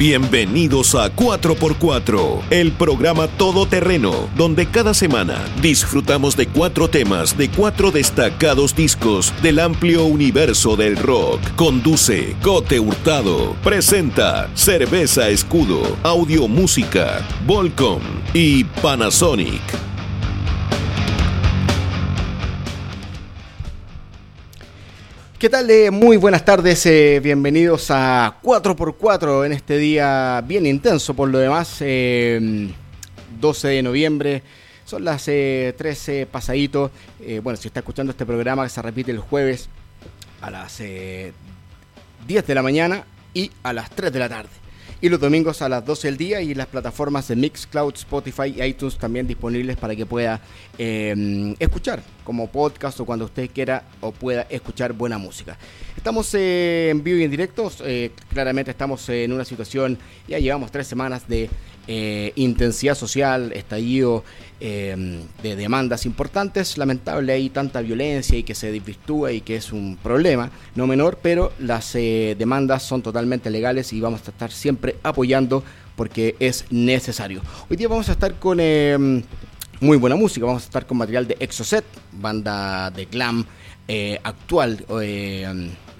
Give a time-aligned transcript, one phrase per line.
[0.00, 7.90] Bienvenidos a 4x4, el programa todoterreno, donde cada semana disfrutamos de cuatro temas de cuatro
[7.90, 11.42] destacados discos del amplio universo del rock.
[11.54, 13.54] Conduce Cote Hurtado.
[13.62, 18.00] Presenta Cerveza Escudo, Audio Música, Volcom
[18.32, 19.89] y Panasonic.
[25.40, 25.70] ¿Qué tal?
[25.70, 31.38] Eh, muy buenas tardes, eh, bienvenidos a 4x4 en este día bien intenso por lo
[31.38, 32.42] demás, 12 eh,
[33.40, 34.42] de noviembre,
[34.84, 36.90] son las 13 pasaditos,
[37.42, 39.70] bueno, si está escuchando este programa que se repite el jueves
[40.42, 41.32] a las 10
[42.28, 44.59] de la mañana y a las 3 de la tarde
[45.00, 48.62] y los domingos a las 12 del día y las plataformas de Mixcloud, Spotify y
[48.62, 50.40] iTunes también disponibles para que pueda
[50.76, 55.56] em, escuchar como podcast o cuando usted quiera o pueda escuchar buena música.
[55.96, 60.70] Estamos eh, en vivo y en directo, eh, claramente estamos en una situación, ya llevamos
[60.70, 61.48] tres semanas de
[61.92, 64.22] eh, intensidad social, estallido
[64.60, 66.78] em, de demandas importantes.
[66.78, 71.18] Lamentable hay tanta violencia y que se desvirtúa y que es un problema no menor,
[71.20, 75.64] pero las eh, demandas son totalmente legales y vamos a estar siempre apoyando
[75.96, 77.42] porque es necesario.
[77.68, 78.58] Hoy día vamos a estar con
[79.80, 83.44] muy buena música, vamos a estar con material de Exocet, banda de glam
[83.88, 84.86] eh, actual.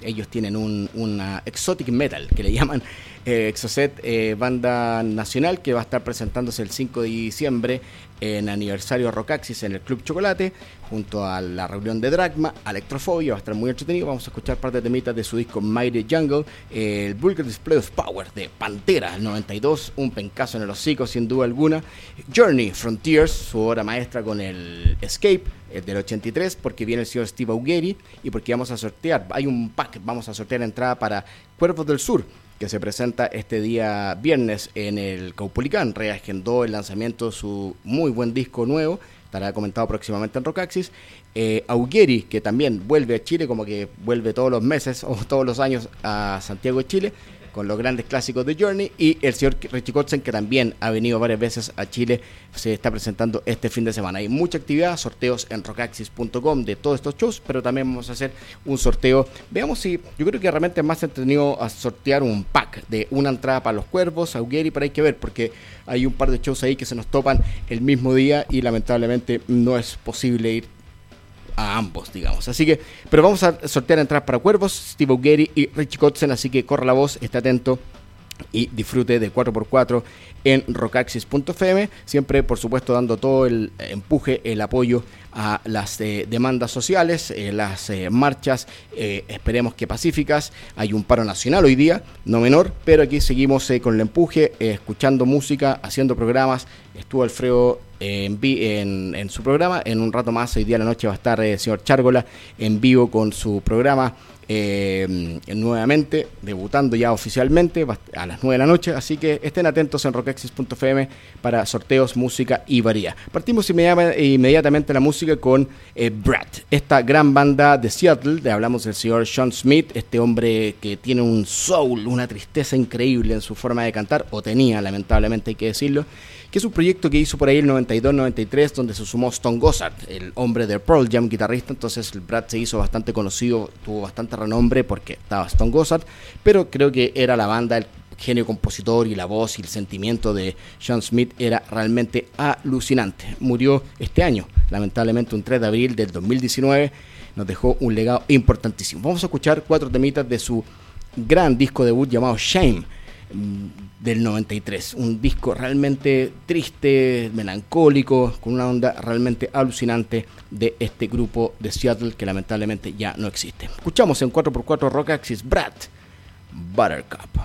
[0.03, 2.81] Ellos tienen un, una exotic metal que le llaman
[3.25, 7.81] eh, Exocet, eh, banda nacional que va a estar presentándose el 5 de diciembre
[8.21, 10.53] en aniversario Rockaxis en el Club Chocolate,
[10.89, 14.07] junto a la reunión de Dragma, Electrofobia, va a estar muy entretenido.
[14.07, 17.91] Vamos a escuchar parte de temitas de su disco Mighty Jungle, el Vulgar Display of
[17.91, 21.83] Power de Pantera, el 92, un pencazo en el hocico sin duda alguna.
[22.35, 27.27] Journey Frontiers, su obra maestra con el Escape, el del 83, porque viene el señor
[27.29, 31.25] Steve Augeri y porque vamos a sortear, hay un pack, vamos a sortear entrada para
[31.59, 32.25] Cuerpos del Sur
[32.61, 35.95] que se presenta este día viernes en el Caupolicán.
[35.95, 40.93] Reagendó el lanzamiento de su muy buen disco nuevo, estará comentado próximamente en Rockaxis.
[41.35, 41.65] Eh,
[42.29, 45.89] que también vuelve a Chile, como que vuelve todos los meses o todos los años
[46.03, 47.13] a Santiago de Chile
[47.53, 51.19] con los grandes clásicos de Journey y el señor Richie Kotzen que también ha venido
[51.19, 52.21] varias veces a Chile
[52.55, 54.19] se está presentando este fin de semana.
[54.19, 58.33] Hay mucha actividad, sorteos en rockaxis.com de todos estos shows, pero también vamos a hacer
[58.65, 59.29] un sorteo.
[59.51, 63.31] Veamos si yo creo que realmente es más entretenido a sortear un pack de una
[63.31, 65.53] entrada para los cuervos, Augueri, para hay que ver porque
[65.87, 69.41] hay un par de shows ahí que se nos topan el mismo día y lamentablemente
[69.49, 70.80] no es posible ir
[71.57, 72.49] a ambos, digamos.
[72.49, 76.51] Así que, pero vamos a sortear entradas para Cuervos, Steve O'Gary y Richie Kotzen, así
[76.51, 77.79] que corra la voz, esté atento
[78.53, 80.03] y disfrute de 4x4
[80.45, 85.03] en rockaxis.fm, siempre por supuesto dando todo el empuje, el apoyo
[85.33, 91.25] a las eh, demandas sociales, eh, las eh, marchas, esperemos que pacíficas, hay un paro
[91.25, 96.67] nacional hoy día, no menor, pero aquí seguimos con el empuje, escuchando música, haciendo programas,
[96.99, 99.83] estuvo Alfredo en, en, su programa.
[99.85, 102.25] En un rato más, hoy día a la noche va a estar el señor Chárgola
[102.59, 104.15] en vivo con su programa
[104.53, 108.91] eh, nuevamente, debutando ya oficialmente a las 9 de la noche.
[108.93, 111.09] Así que estén atentos en rockexis.fm
[111.41, 113.15] para sorteos, música y varía.
[113.31, 118.41] Partimos inmediatamente la música con eh, Brad, esta gran banda de Seattle.
[118.41, 123.35] De, hablamos del señor Sean Smith, este hombre que tiene un soul, una tristeza increíble
[123.35, 126.05] en su forma de cantar, o tenía, lamentablemente hay que decirlo
[126.51, 129.93] que es un proyecto que hizo por ahí el 92-93, donde se sumó Stone Gossard,
[130.09, 131.73] el hombre de Pearl Jam guitarrista.
[131.73, 136.03] Entonces el Brad se hizo bastante conocido, tuvo bastante renombre porque estaba Stone Gossard,
[136.43, 137.87] pero creo que era la banda, el
[138.19, 143.37] genio compositor y la voz y el sentimiento de Sean Smith era realmente alucinante.
[143.39, 146.93] Murió este año, lamentablemente un 3 de abril del 2019,
[147.37, 149.03] nos dejó un legado importantísimo.
[149.03, 150.65] Vamos a escuchar cuatro temitas de su
[151.17, 152.85] gran disco debut llamado Shame
[154.01, 154.95] del 93.
[154.95, 162.13] Un disco realmente triste, melancólico, con una onda realmente alucinante de este grupo de Seattle
[162.13, 163.67] que lamentablemente ya no existe.
[163.67, 165.73] Escuchamos en 4x4 Rock Axis Brad
[166.75, 167.41] Buttercup.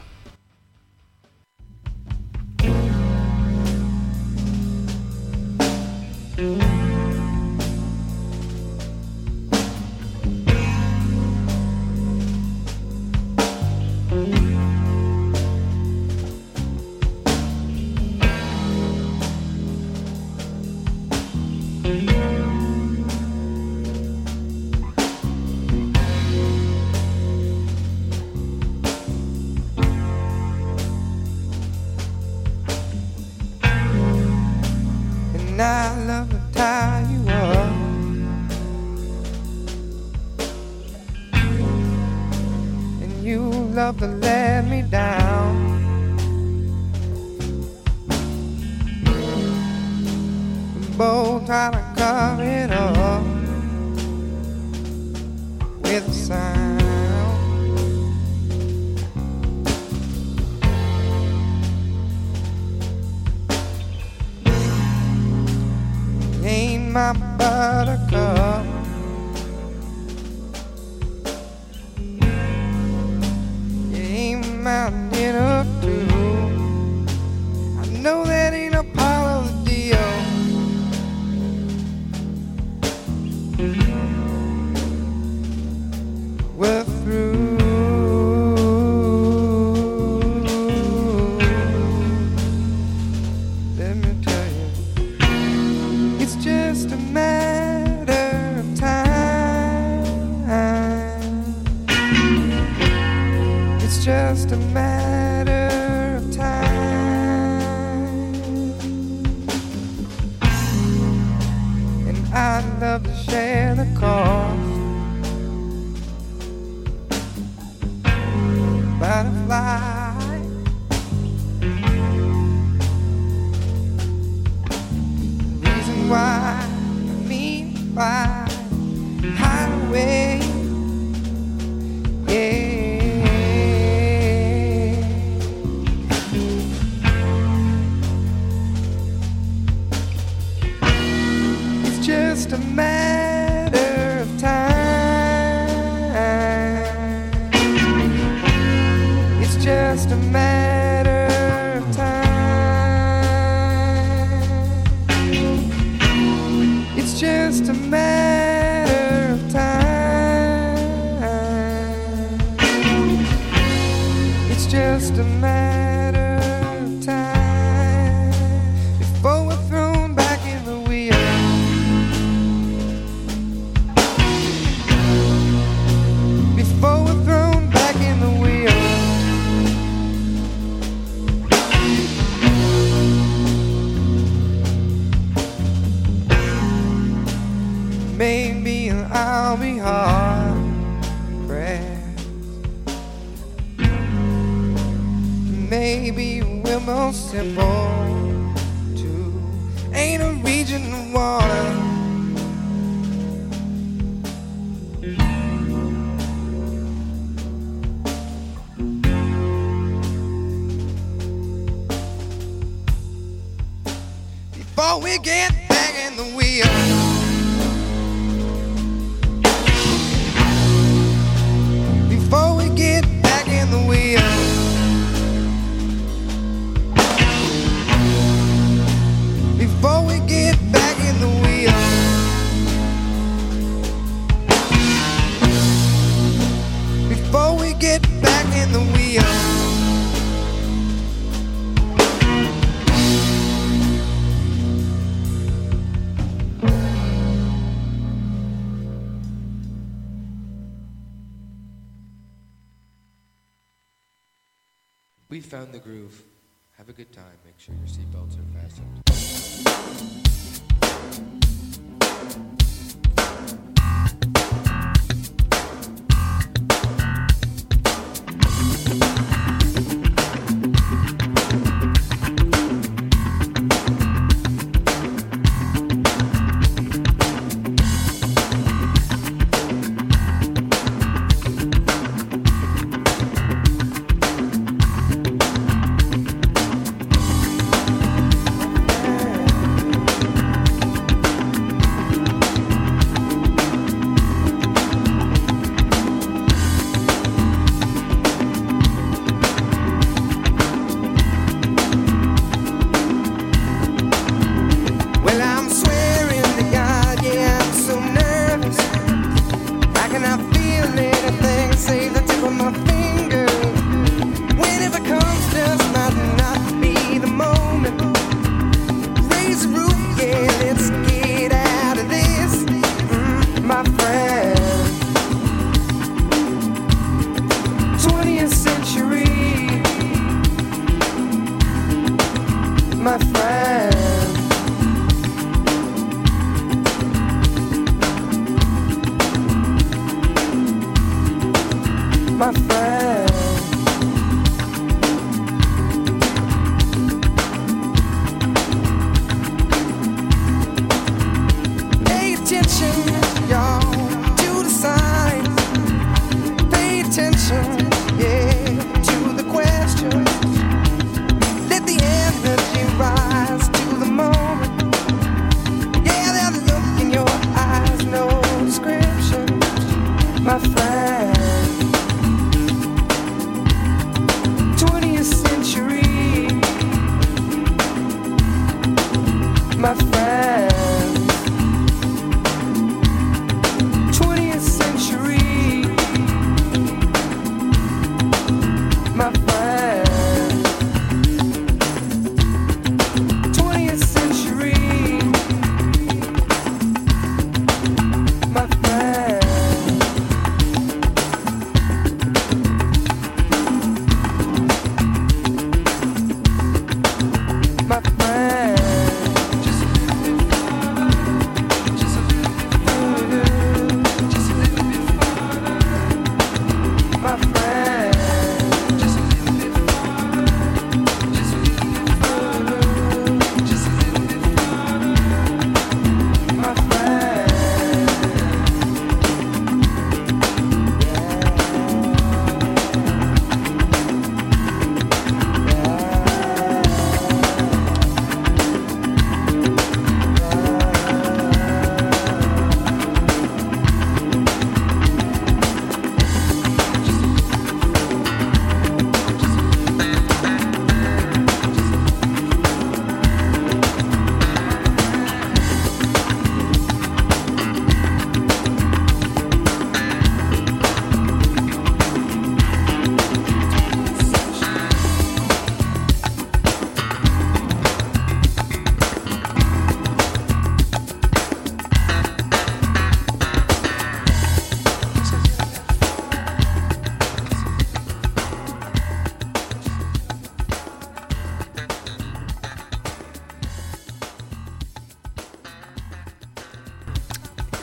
[256.95, 257.25] Good time.
[257.43, 259.05] Make sure your seatbelts are fastened.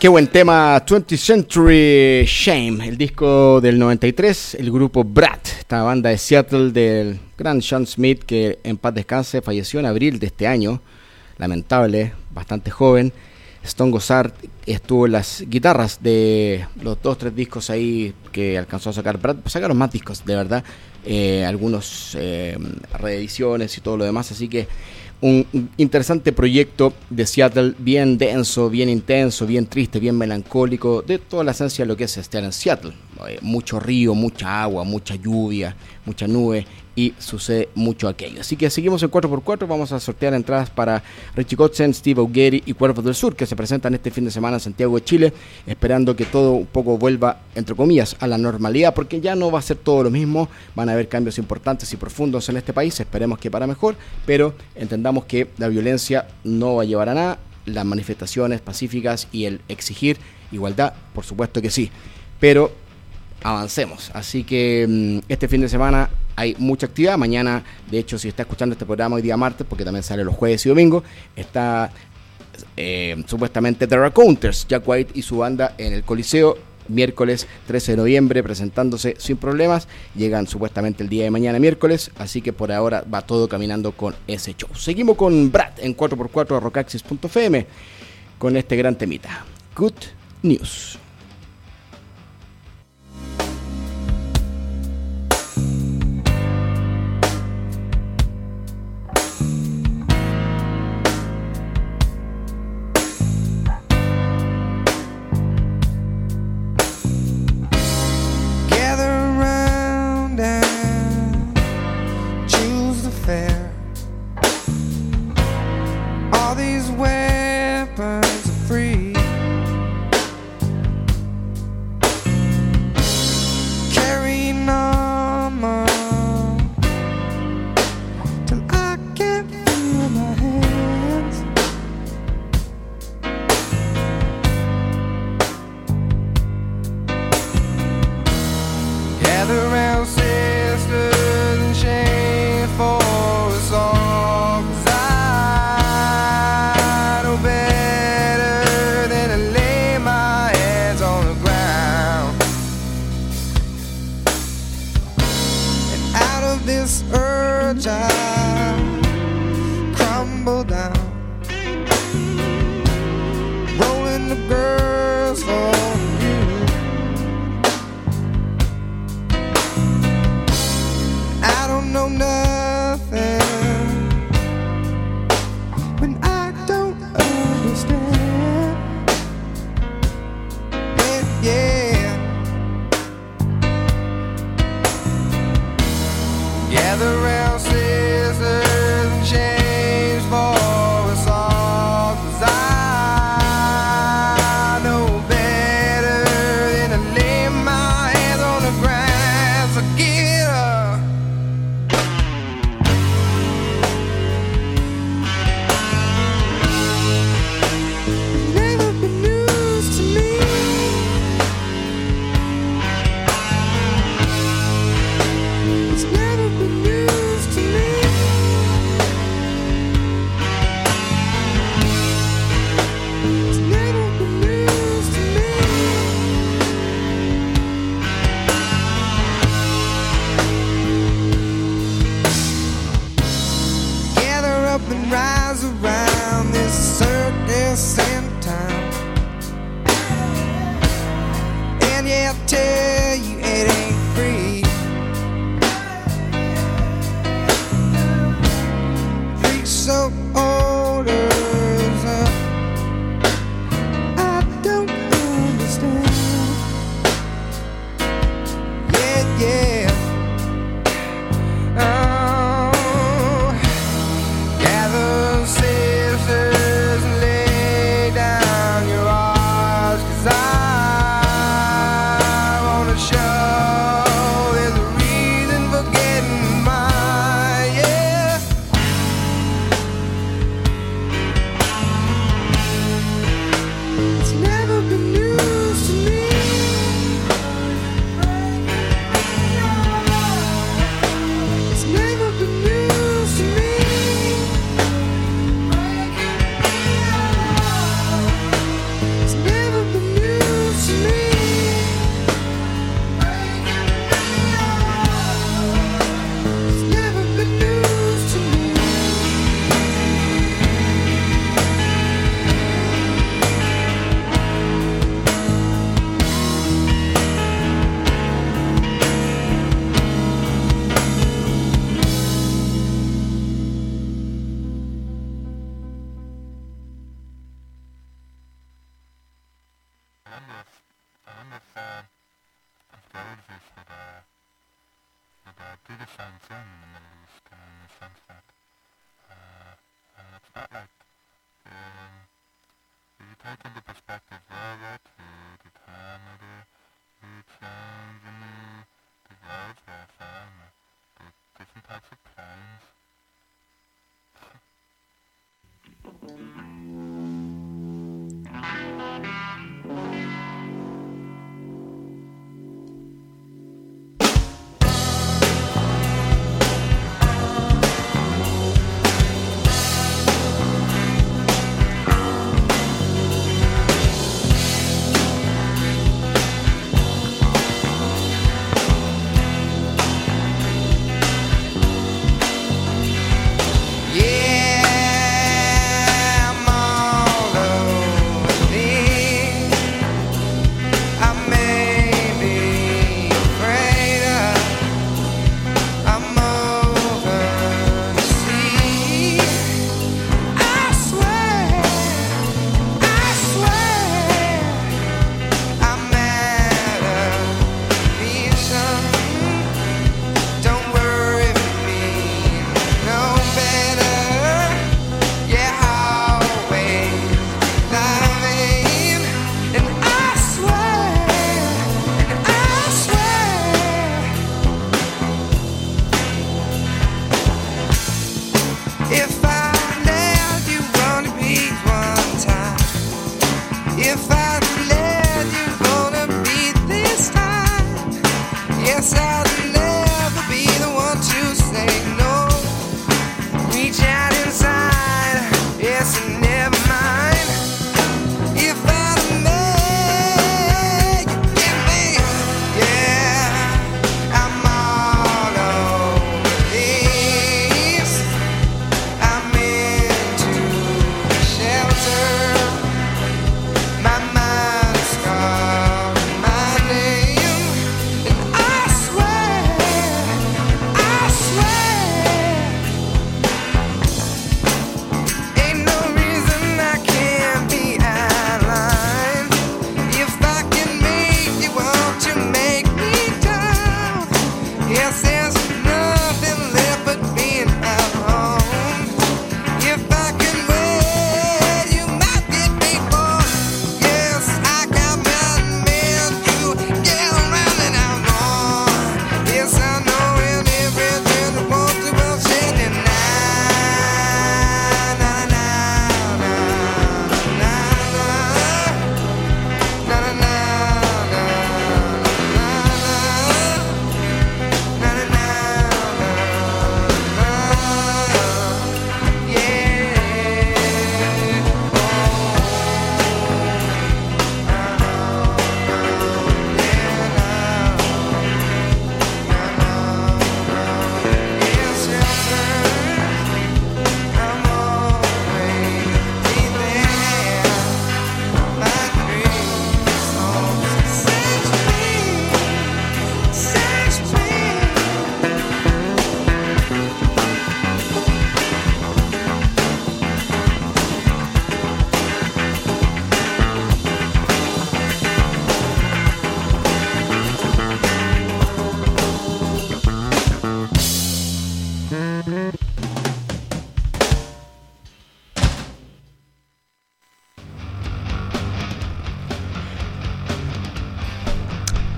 [0.03, 6.11] Qué buen tema, 20th Century Shame, el disco del 93, el grupo Brat, esta banda
[6.11, 10.49] de Seattle del gran Sean Smith que en paz descanse falleció en abril de este
[10.49, 10.81] año,
[11.39, 13.13] lamentable, bastante joven.
[13.63, 14.33] Stone Gossard
[14.67, 19.37] estuvo en las guitarras de los dos, tres discos ahí que alcanzó a sacar Brad,
[19.47, 20.65] sacaron más discos, de verdad,
[21.05, 22.59] eh, algunos eh,
[22.99, 24.67] reediciones y todo lo demás, así que
[25.23, 31.45] un interesante proyecto de Seattle, bien denso, bien intenso, bien triste, bien melancólico, de toda
[31.45, 32.93] la esencia de lo que es estar en Seattle.
[33.29, 38.41] Eh, mucho río, mucha agua, mucha lluvia, mucha nube y sucede mucho aquello.
[38.41, 41.03] Así que seguimos en 4x4, vamos a sortear entradas para
[41.35, 44.57] Richie Kotzen, Steve O'Gary y Cuervos del Sur que se presentan este fin de semana
[44.57, 45.33] en Santiago de Chile,
[45.67, 49.59] esperando que todo un poco vuelva, entre comillas, a la normalidad, porque ya no va
[49.59, 52.99] a ser todo lo mismo, van a haber cambios importantes y profundos en este país,
[53.01, 57.39] esperemos que para mejor, pero entendamos que la violencia no va a llevar a nada,
[57.65, 60.19] las manifestaciones pacíficas y el exigir
[60.51, 61.91] igualdad, por supuesto que sí,
[62.39, 62.73] pero
[63.43, 64.11] avancemos.
[64.15, 67.19] Así que mm, este fin de semana hay mucha actividad.
[67.19, 70.35] Mañana, de hecho, si está escuchando este programa hoy día martes, porque también sale los
[70.35, 71.05] jueves y domingos,
[71.37, 71.91] está
[72.77, 76.59] eh, supuestamente The Counters, Jack White y su banda en el Coliseo.
[76.89, 79.87] Miércoles 13 de noviembre presentándose sin problemas.
[80.17, 82.11] Llegan supuestamente el día de mañana miércoles.
[82.19, 84.69] Así que por ahora va todo caminando con ese show.
[84.75, 87.67] Seguimos con Brad en 4x4 rocaxis.fm
[88.37, 89.45] con este gran temita.
[89.77, 89.95] Good
[90.43, 90.99] News.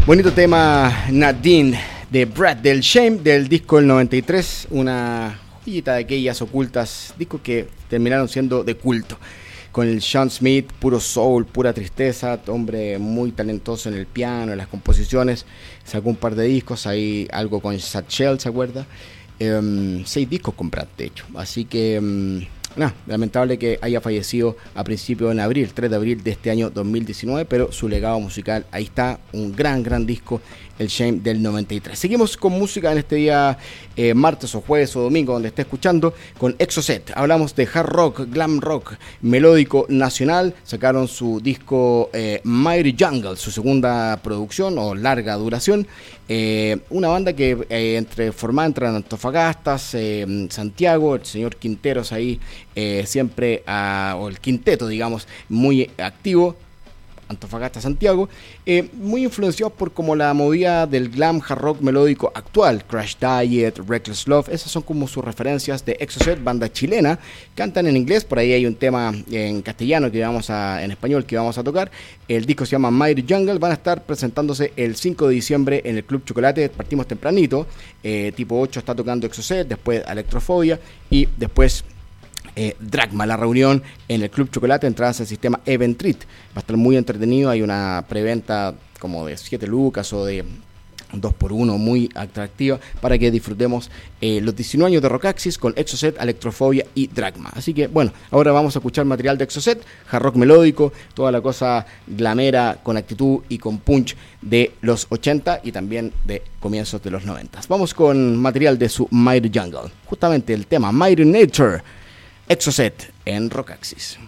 [0.07, 6.43] Bonito tema Nadine de Brad del Shame del disco del 93, una joyita de aquellas
[6.43, 9.17] ocultas, discos que terminaron siendo de culto.
[9.73, 14.59] Con el Sean Smith, puro soul, pura tristeza, hombre muy talentoso en el piano, en
[14.59, 15.47] las composiciones,
[15.85, 18.87] sacó un par de discos, ahí algo con Satchel, ¿se acuerda?
[19.39, 21.25] Em, seis discos con Brad, de hecho.
[21.35, 22.47] Así que, em,
[23.07, 27.45] lamentable que haya fallecido a principios de abril, 3 de abril de este año 2019,
[27.45, 30.41] pero su legado musical, ahí está, un gran, gran disco,
[30.79, 31.97] el Shame del 93.
[31.99, 33.57] Seguimos con música en este día,
[33.97, 37.13] eh, martes o jueves o domingo, donde esté escuchando, con Exocet.
[37.15, 40.55] Hablamos de hard rock, glam rock, melódico nacional.
[40.65, 45.87] Sacaron su disco eh, Jungle, su segunda producción o larga duración.
[46.27, 52.41] Eh, una banda que eh, entre formada entre Antofagastas, eh, Santiago, el señor Quinteros ahí
[52.75, 56.57] eh, siempre, o el quinteto, digamos, muy activo
[57.29, 58.29] Antofagasta, Santiago,
[58.67, 63.79] eh, muy influenciados por como la movida del glam hard rock melódico actual, Crash Diet,
[63.87, 67.19] Reckless Love, esas son como sus referencias de Exocet, banda chilena,
[67.55, 71.25] cantan en inglés, por ahí hay un tema en castellano que vamos a, en español
[71.25, 71.91] que vamos a tocar,
[72.29, 75.97] el disco se llama Mighty Jungle, van a estar presentándose el 5 de diciembre en
[75.97, 77.67] el Club Chocolate, partimos tempranito,
[78.03, 80.79] eh, tipo 8 está tocando Exocet, después Electrofobia
[81.11, 81.85] y después
[82.57, 86.23] eh, Dragma, la reunión en el Club Chocolate, entradas al sistema Event Treat.
[86.23, 90.45] Va a estar muy entretenido, hay una preventa como de 7 lucas o de
[91.21, 93.91] 2 por 1 muy atractiva para que disfrutemos
[94.21, 97.51] eh, los 19 años de Rockaxis con Exocet, Electrofobia y Dragma.
[97.55, 101.41] Así que bueno, ahora vamos a escuchar material de Exocet, hard rock melódico, toda la
[101.41, 107.11] cosa glamera con actitud y con punch de los 80 y también de comienzos de
[107.11, 107.61] los 90.
[107.69, 111.83] Vamos con material de su Mighty Jungle, justamente el tema Mighty Nature,
[112.49, 114.19] Exocet en Rockaxis.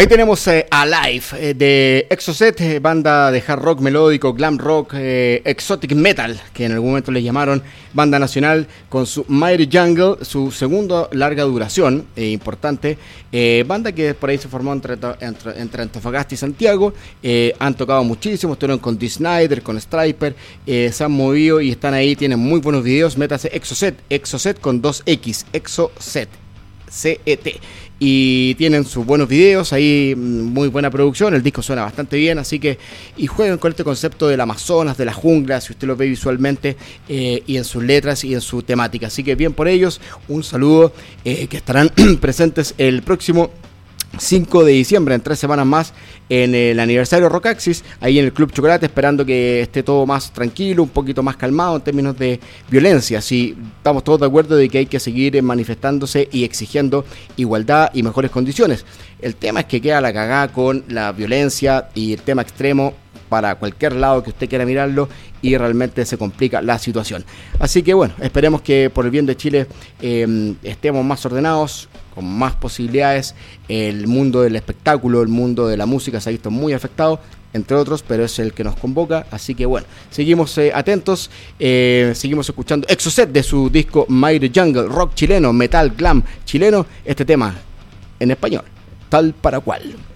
[0.00, 4.94] Ahí tenemos eh, Alive eh, de Exocet, eh, banda de hard rock melódico, glam rock,
[4.96, 10.24] eh, exotic metal, que en algún momento le llamaron banda nacional, con su Mighty Jungle,
[10.24, 12.96] su segundo larga duración, eh, importante.
[13.66, 16.94] banda que por ahí se formó entre, entre, entre Antofagasta y Santiago.
[17.58, 19.06] han tocado muchísimo, estuvieron con D.
[19.06, 20.34] Snyder, con Striper,
[20.64, 23.18] se han movido y están ahí, tienen muy buenos videos.
[23.18, 26.30] Métase Exocet, Exocet con 2X, Exocet.
[26.90, 27.60] CET.
[28.02, 32.38] Y tienen sus buenos videos, ahí mm, muy buena producción, el disco suena bastante bien,
[32.38, 32.78] así que
[33.16, 36.76] y juegan con este concepto del Amazonas, de la jungla, si usted lo ve visualmente,
[37.08, 39.08] eh, y en sus letras y en su temática.
[39.08, 43.50] Así que bien por ellos, un saludo eh, que estarán presentes el próximo
[44.18, 45.94] 5 de diciembre, en tres semanas más,
[46.28, 50.82] en el aniversario Rockaxis, ahí en el Club Chocolate, esperando que esté todo más tranquilo,
[50.82, 53.20] un poquito más calmado en términos de violencia.
[53.20, 57.04] Sí, estamos todos de acuerdo de que hay que seguir manifestándose y exigiendo
[57.36, 58.84] igualdad y mejores condiciones.
[59.20, 62.94] El tema es que queda la cagada con la violencia y el tema extremo
[63.28, 65.08] para cualquier lado que usted quiera mirarlo
[65.40, 67.24] y realmente se complica la situación.
[67.58, 69.66] Así que bueno, esperemos que por el bien de Chile
[70.02, 73.34] eh, estemos más ordenados, con más posibilidades.
[73.68, 77.20] El mundo del espectáculo, el mundo de la música se ha visto muy afectado,
[77.52, 79.26] entre otros, pero es el que nos convoca.
[79.30, 84.88] Así que bueno, seguimos eh, atentos, eh, seguimos escuchando Exocet de su disco Mighty Jungle,
[84.88, 87.54] rock chileno, metal, glam chileno, este tema
[88.18, 88.64] en español,
[89.08, 90.09] tal para cual.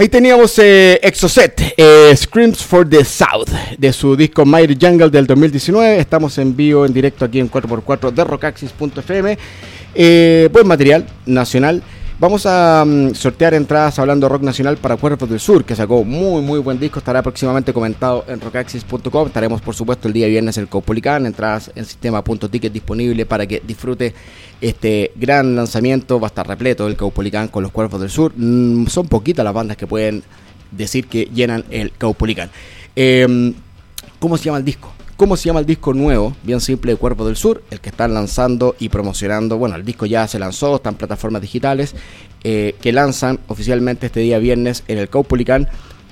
[0.00, 5.26] Ahí teníamos eh, Exocet, eh, Screams for the South, de su disco Mighty Jungle del
[5.26, 5.98] 2019.
[5.98, 9.36] Estamos en vivo, en directo aquí en 4x4 de rockaxis.fm.
[9.96, 11.82] Eh, buen material nacional.
[12.20, 16.42] Vamos a mm, sortear entradas hablando rock nacional para Cuerpos del Sur, que sacó muy
[16.42, 16.98] muy buen disco.
[16.98, 19.28] Estará próximamente comentado en rockaxis.com.
[19.28, 21.26] Estaremos, por supuesto, el día viernes el Caupolicán.
[21.26, 24.14] Entradas en sistema.ticket disponible para que disfrute
[24.60, 26.18] este gran lanzamiento.
[26.18, 28.32] Va a estar repleto el Caupolicán con los Cuerpos del Sur.
[28.34, 30.24] Mm, son poquitas las bandas que pueden
[30.72, 32.50] decir que llenan el Caupolicán.
[32.96, 33.54] Eh,
[34.18, 34.92] ¿Cómo se llama el disco?
[35.18, 36.36] ¿Cómo se llama el disco nuevo?
[36.44, 39.58] Bien simple, Cuerpo del Sur, el que están lanzando y promocionando.
[39.58, 41.96] Bueno, el disco ya se lanzó, está en plataformas digitales,
[42.44, 45.66] eh, que lanzan oficialmente este día viernes en el Caupolicán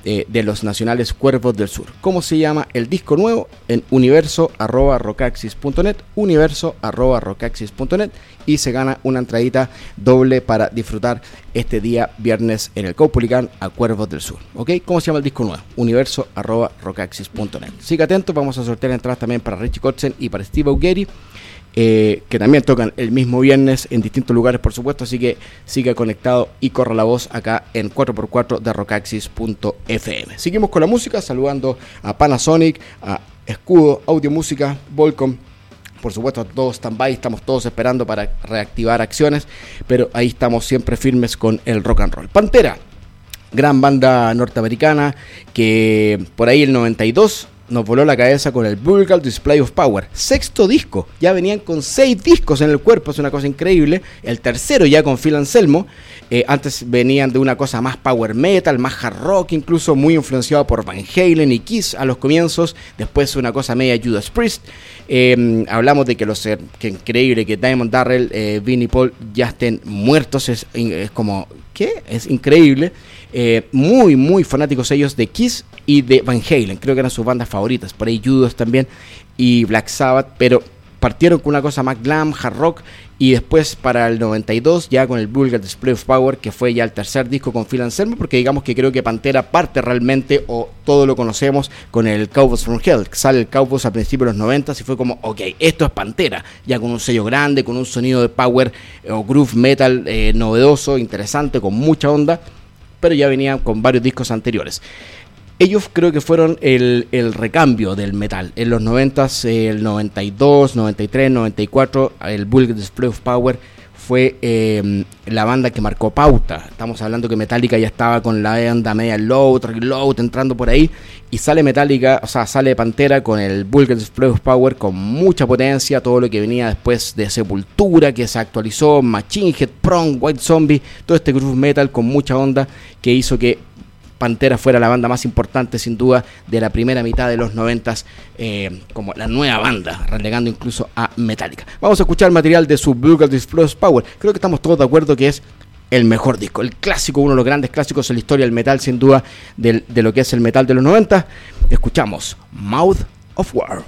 [0.08, 1.86] eh, de los nacionales Cuervos del Sur.
[2.00, 3.48] ¿Cómo se llama el disco nuevo?
[3.66, 8.12] En universo.rocaxis.net, universo.rocaxis.net
[8.46, 11.22] y se gana una entradita doble para disfrutar
[11.54, 14.38] este día viernes en el Caupolicán a Cuervos del Sur.
[14.54, 14.70] ¿Ok?
[14.84, 15.60] ¿Cómo se llama el disco nuevo?
[15.74, 17.72] universo.rocaxis.net.
[17.80, 21.08] Siga atento, vamos a sortear entradas también para Richie Kotzen y para Steve Augeri
[21.78, 25.04] eh, que también tocan el mismo viernes en distintos lugares, por supuesto.
[25.04, 30.38] Así que siga conectado y corra la voz acá en 4x4 de rocaxis.fm.
[30.38, 35.36] Seguimos con la música, saludando a Panasonic, a Escudo, Audio Música, Volcom.
[36.00, 39.46] Por supuesto, todos stand-by, estamos todos esperando para reactivar acciones,
[39.86, 42.28] pero ahí estamos siempre firmes con el rock and roll.
[42.28, 42.78] Pantera,
[43.52, 45.14] gran banda norteamericana
[45.52, 50.08] que por ahí el 92 nos voló la cabeza con el Vulgar Display of Power.
[50.12, 54.02] Sexto disco, ya venían con seis discos en el cuerpo, es una cosa increíble.
[54.22, 55.86] El tercero ya con Phil Anselmo.
[56.28, 60.66] Eh, antes venían de una cosa más power metal, más hard rock, incluso muy influenciado
[60.66, 62.74] por Van Halen y Kiss a los comienzos.
[62.98, 64.64] Después una cosa media Judas Priest.
[65.08, 69.46] Eh, hablamos de que los eh, que increíble que Diamond Darrell, eh, Vinnie Paul ya
[69.46, 70.48] estén muertos.
[70.48, 70.66] Es
[71.12, 71.46] como,
[71.76, 72.02] ¿qué?
[72.08, 72.90] Es increíble.
[73.34, 76.78] Eh, muy, muy fanáticos ellos de Kiss y de Van Halen.
[76.78, 77.92] Creo que eran sus bandas favoritas.
[77.92, 78.88] Por ahí Judas también
[79.36, 80.28] y Black Sabbath.
[80.38, 80.62] Pero
[81.00, 82.82] partieron con una cosa más glam, hard rock.
[83.18, 86.84] Y después para el 92 ya con el Vulgar Display of Power, que fue ya
[86.84, 90.68] el tercer disco con Phil Anselmo, porque digamos que creo que Pantera parte realmente, o
[90.84, 93.06] todo lo conocemos, con el Cowboys from Hell.
[93.12, 96.44] Sale el Cowboys a principios de los 90 y fue como, ok, esto es Pantera,
[96.66, 98.70] ya con un sello grande, con un sonido de power
[99.02, 102.40] eh, o groove metal eh, novedoso, interesante, con mucha onda
[103.00, 104.82] pero ya venían con varios discos anteriores.
[105.58, 108.52] Ellos creo que fueron el, recambio del metal.
[108.56, 113.58] En los 90, el 92, 93, 94, el Vulgar Display of Power
[113.94, 116.66] fue eh, la banda que marcó pauta.
[116.68, 120.90] Estamos hablando que Metallica ya estaba con la banda media low, load entrando por ahí.
[121.30, 125.46] Y sale Metallica, o sea, sale Pantera con el Vulgar Display of Power con mucha
[125.46, 126.02] potencia.
[126.02, 130.82] Todo lo que venía después de Sepultura, que se actualizó, Machine Head, Prong, White Zombie,
[131.06, 132.68] todo este groove metal con mucha onda
[133.00, 133.58] que hizo que
[134.18, 138.06] Pantera fuera la banda más importante sin duda de la primera mitad de los noventas
[138.38, 141.66] eh, como la nueva banda, relegando incluso a Metallica.
[141.80, 144.04] Vamos a escuchar material de su Bugle Display Power.
[144.18, 145.42] Creo que estamos todos de acuerdo que es
[145.90, 148.80] el mejor disco, el clásico, uno de los grandes clásicos en la historia del metal
[148.80, 149.22] sin duda
[149.56, 151.26] de lo que es el metal de los 90.
[151.70, 152.98] Escuchamos Mouth
[153.34, 153.84] of War.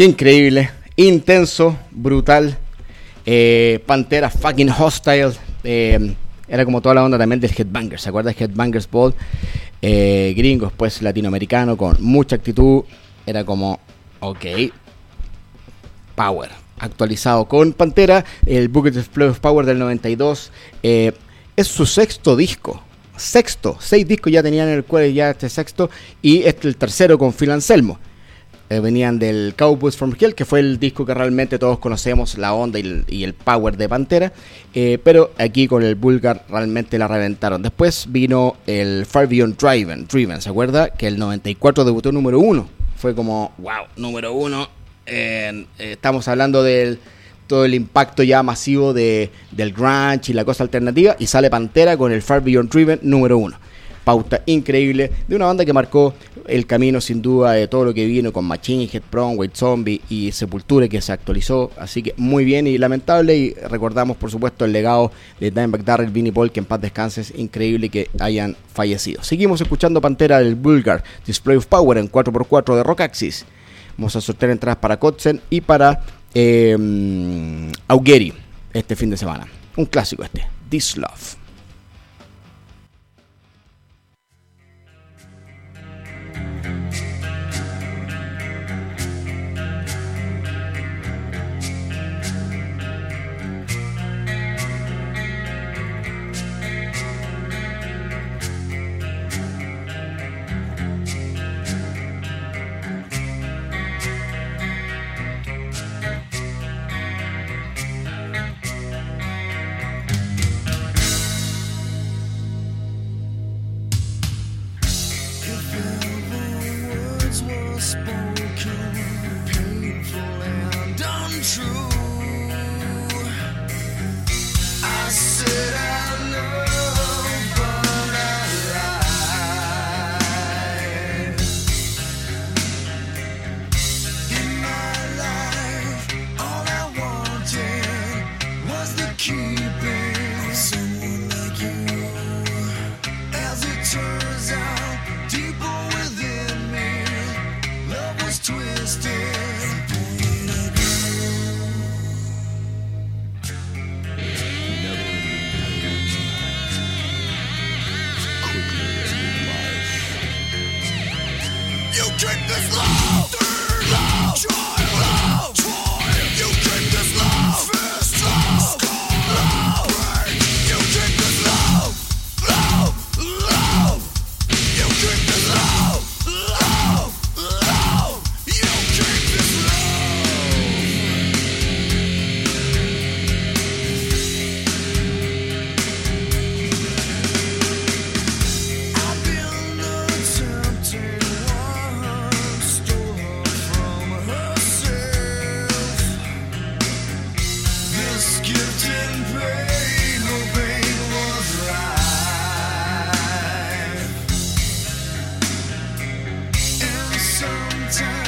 [0.00, 2.56] Increíble, intenso, brutal.
[3.26, 5.32] Eh, Pantera fucking hostile.
[5.62, 6.14] eh,
[6.48, 8.00] era como toda la onda también del Headbangers.
[8.00, 9.14] ¿Se acuerda de Headbangers Ball?
[9.82, 12.84] Eh, gringos, pues latinoamericano, con mucha actitud.
[13.26, 13.78] Era como,
[14.20, 14.46] ok,
[16.14, 16.48] Power.
[16.78, 20.50] Actualizado con Pantera, el Bucket of Power del 92.
[20.82, 21.12] eh,
[21.56, 22.82] es su sexto disco.
[23.18, 25.90] Sexto, seis discos ya tenían en el cual ya este sexto.
[26.22, 27.98] Y este el tercero con Phil Anselmo.
[28.72, 32.54] Eh, venían del Cowboys from Hell, que fue el disco que realmente todos conocemos, la
[32.54, 34.32] onda y el, power de Pantera.
[34.74, 37.62] eh, pero aquí con el Bulgar realmente la reventaron.
[37.62, 40.90] Después vino el Far Beyond Driven, Driven ¿se acuerda?
[40.90, 42.68] Que el 94 debutó número uno.
[42.94, 44.68] Fue como, wow, número uno.
[45.04, 47.00] Eh, estamos hablando del
[47.48, 51.16] todo el impacto ya masivo de, del grunge y la cosa alternativa.
[51.18, 53.58] Y sale Pantera con el Far Beyond Driven número uno
[54.04, 56.14] pauta increíble de una banda que marcó
[56.50, 60.00] el camino sin duda de todo lo que vino con Machine Head, Prom, White Zombie
[60.08, 64.64] y Sepultura que se actualizó, así que muy bien y lamentable y recordamos por supuesto
[64.64, 68.56] el legado de Dimebag Darrell, Vinnie Paul, que en paz descanse, es increíble que hayan
[68.72, 69.22] fallecido.
[69.22, 73.46] Seguimos escuchando Pantera del Bulgar, Display of Power en 4x4 de Rock Axis.
[73.96, 76.02] Vamos a sortear entradas para Kotzen y para
[76.34, 76.76] eh,
[77.88, 78.32] Augueri
[78.72, 79.46] este fin de semana.
[79.76, 81.39] Un clásico este, This Love.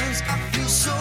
[0.03, 0.92] Love, love,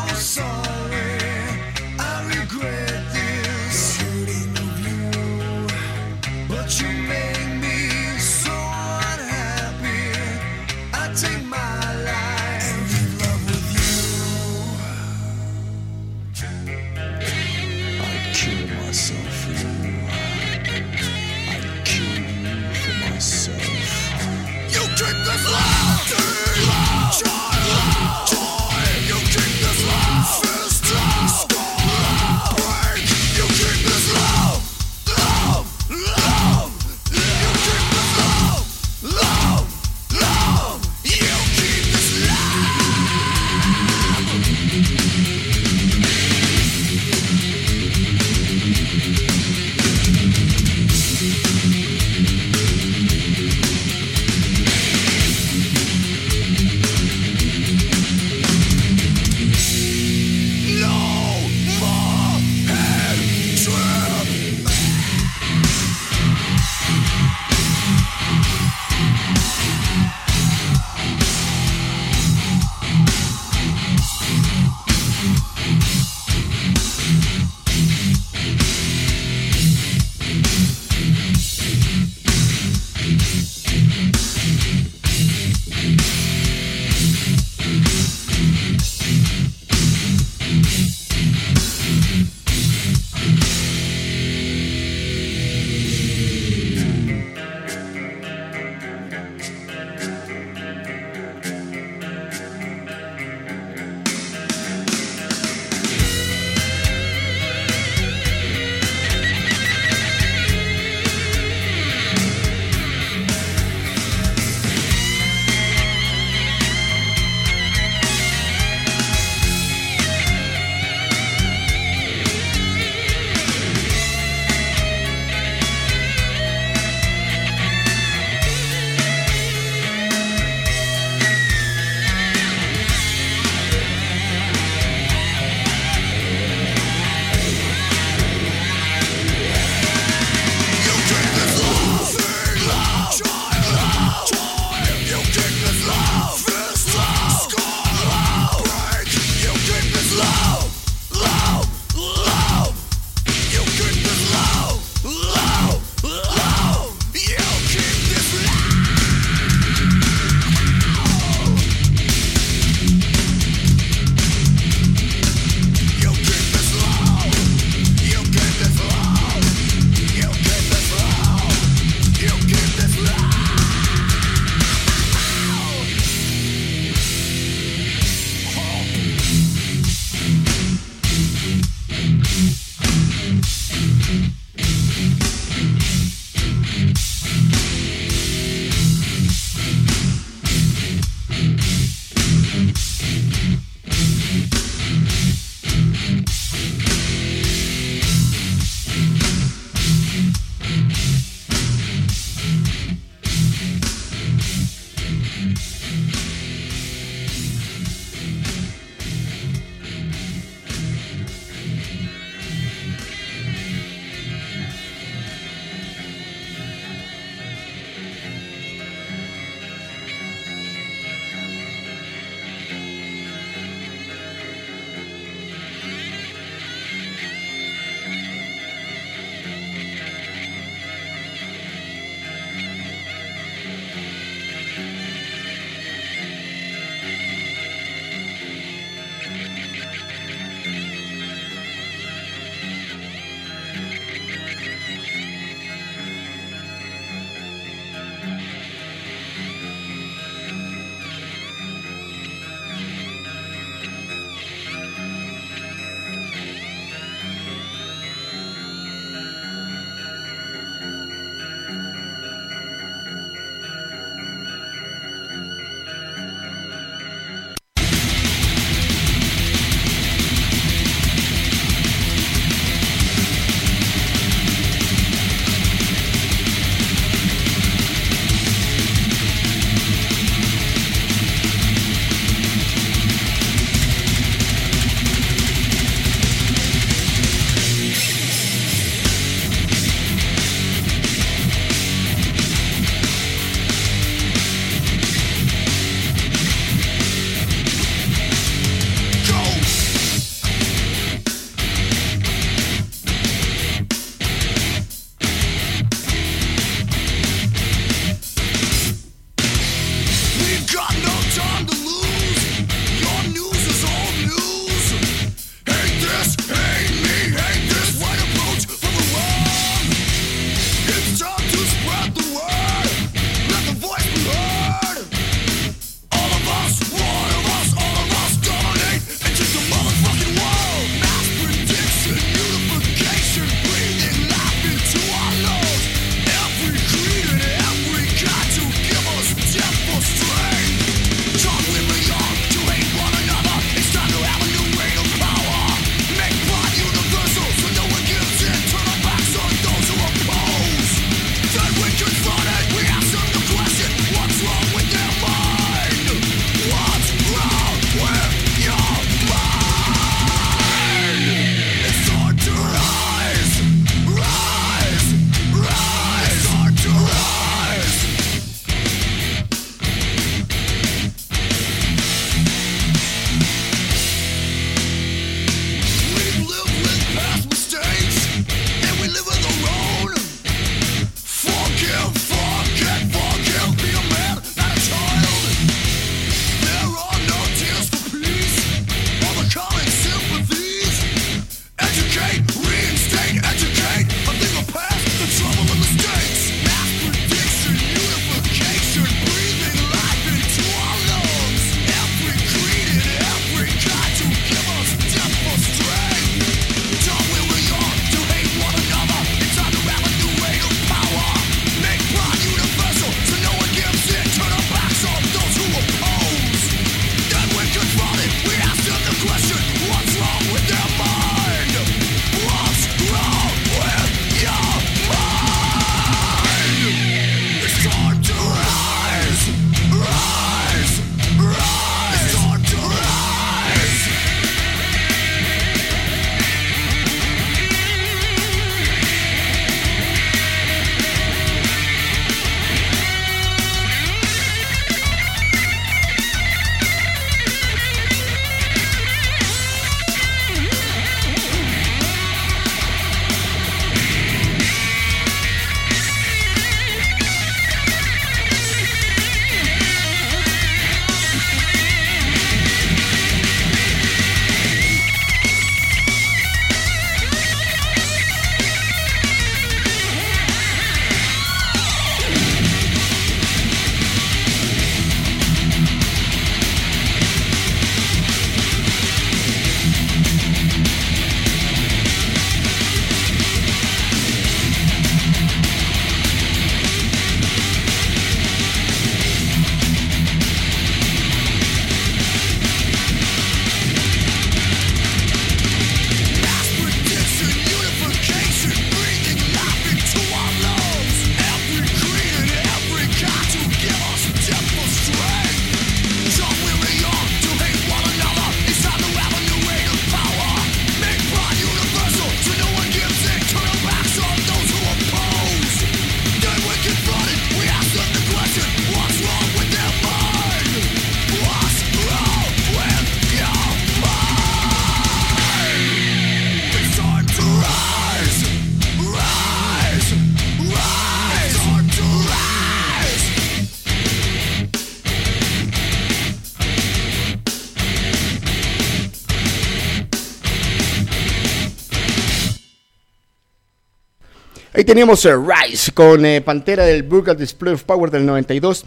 [544.83, 548.85] Ahí teníamos eh, Rise con eh, Pantera del Brutal Display of Power del 92.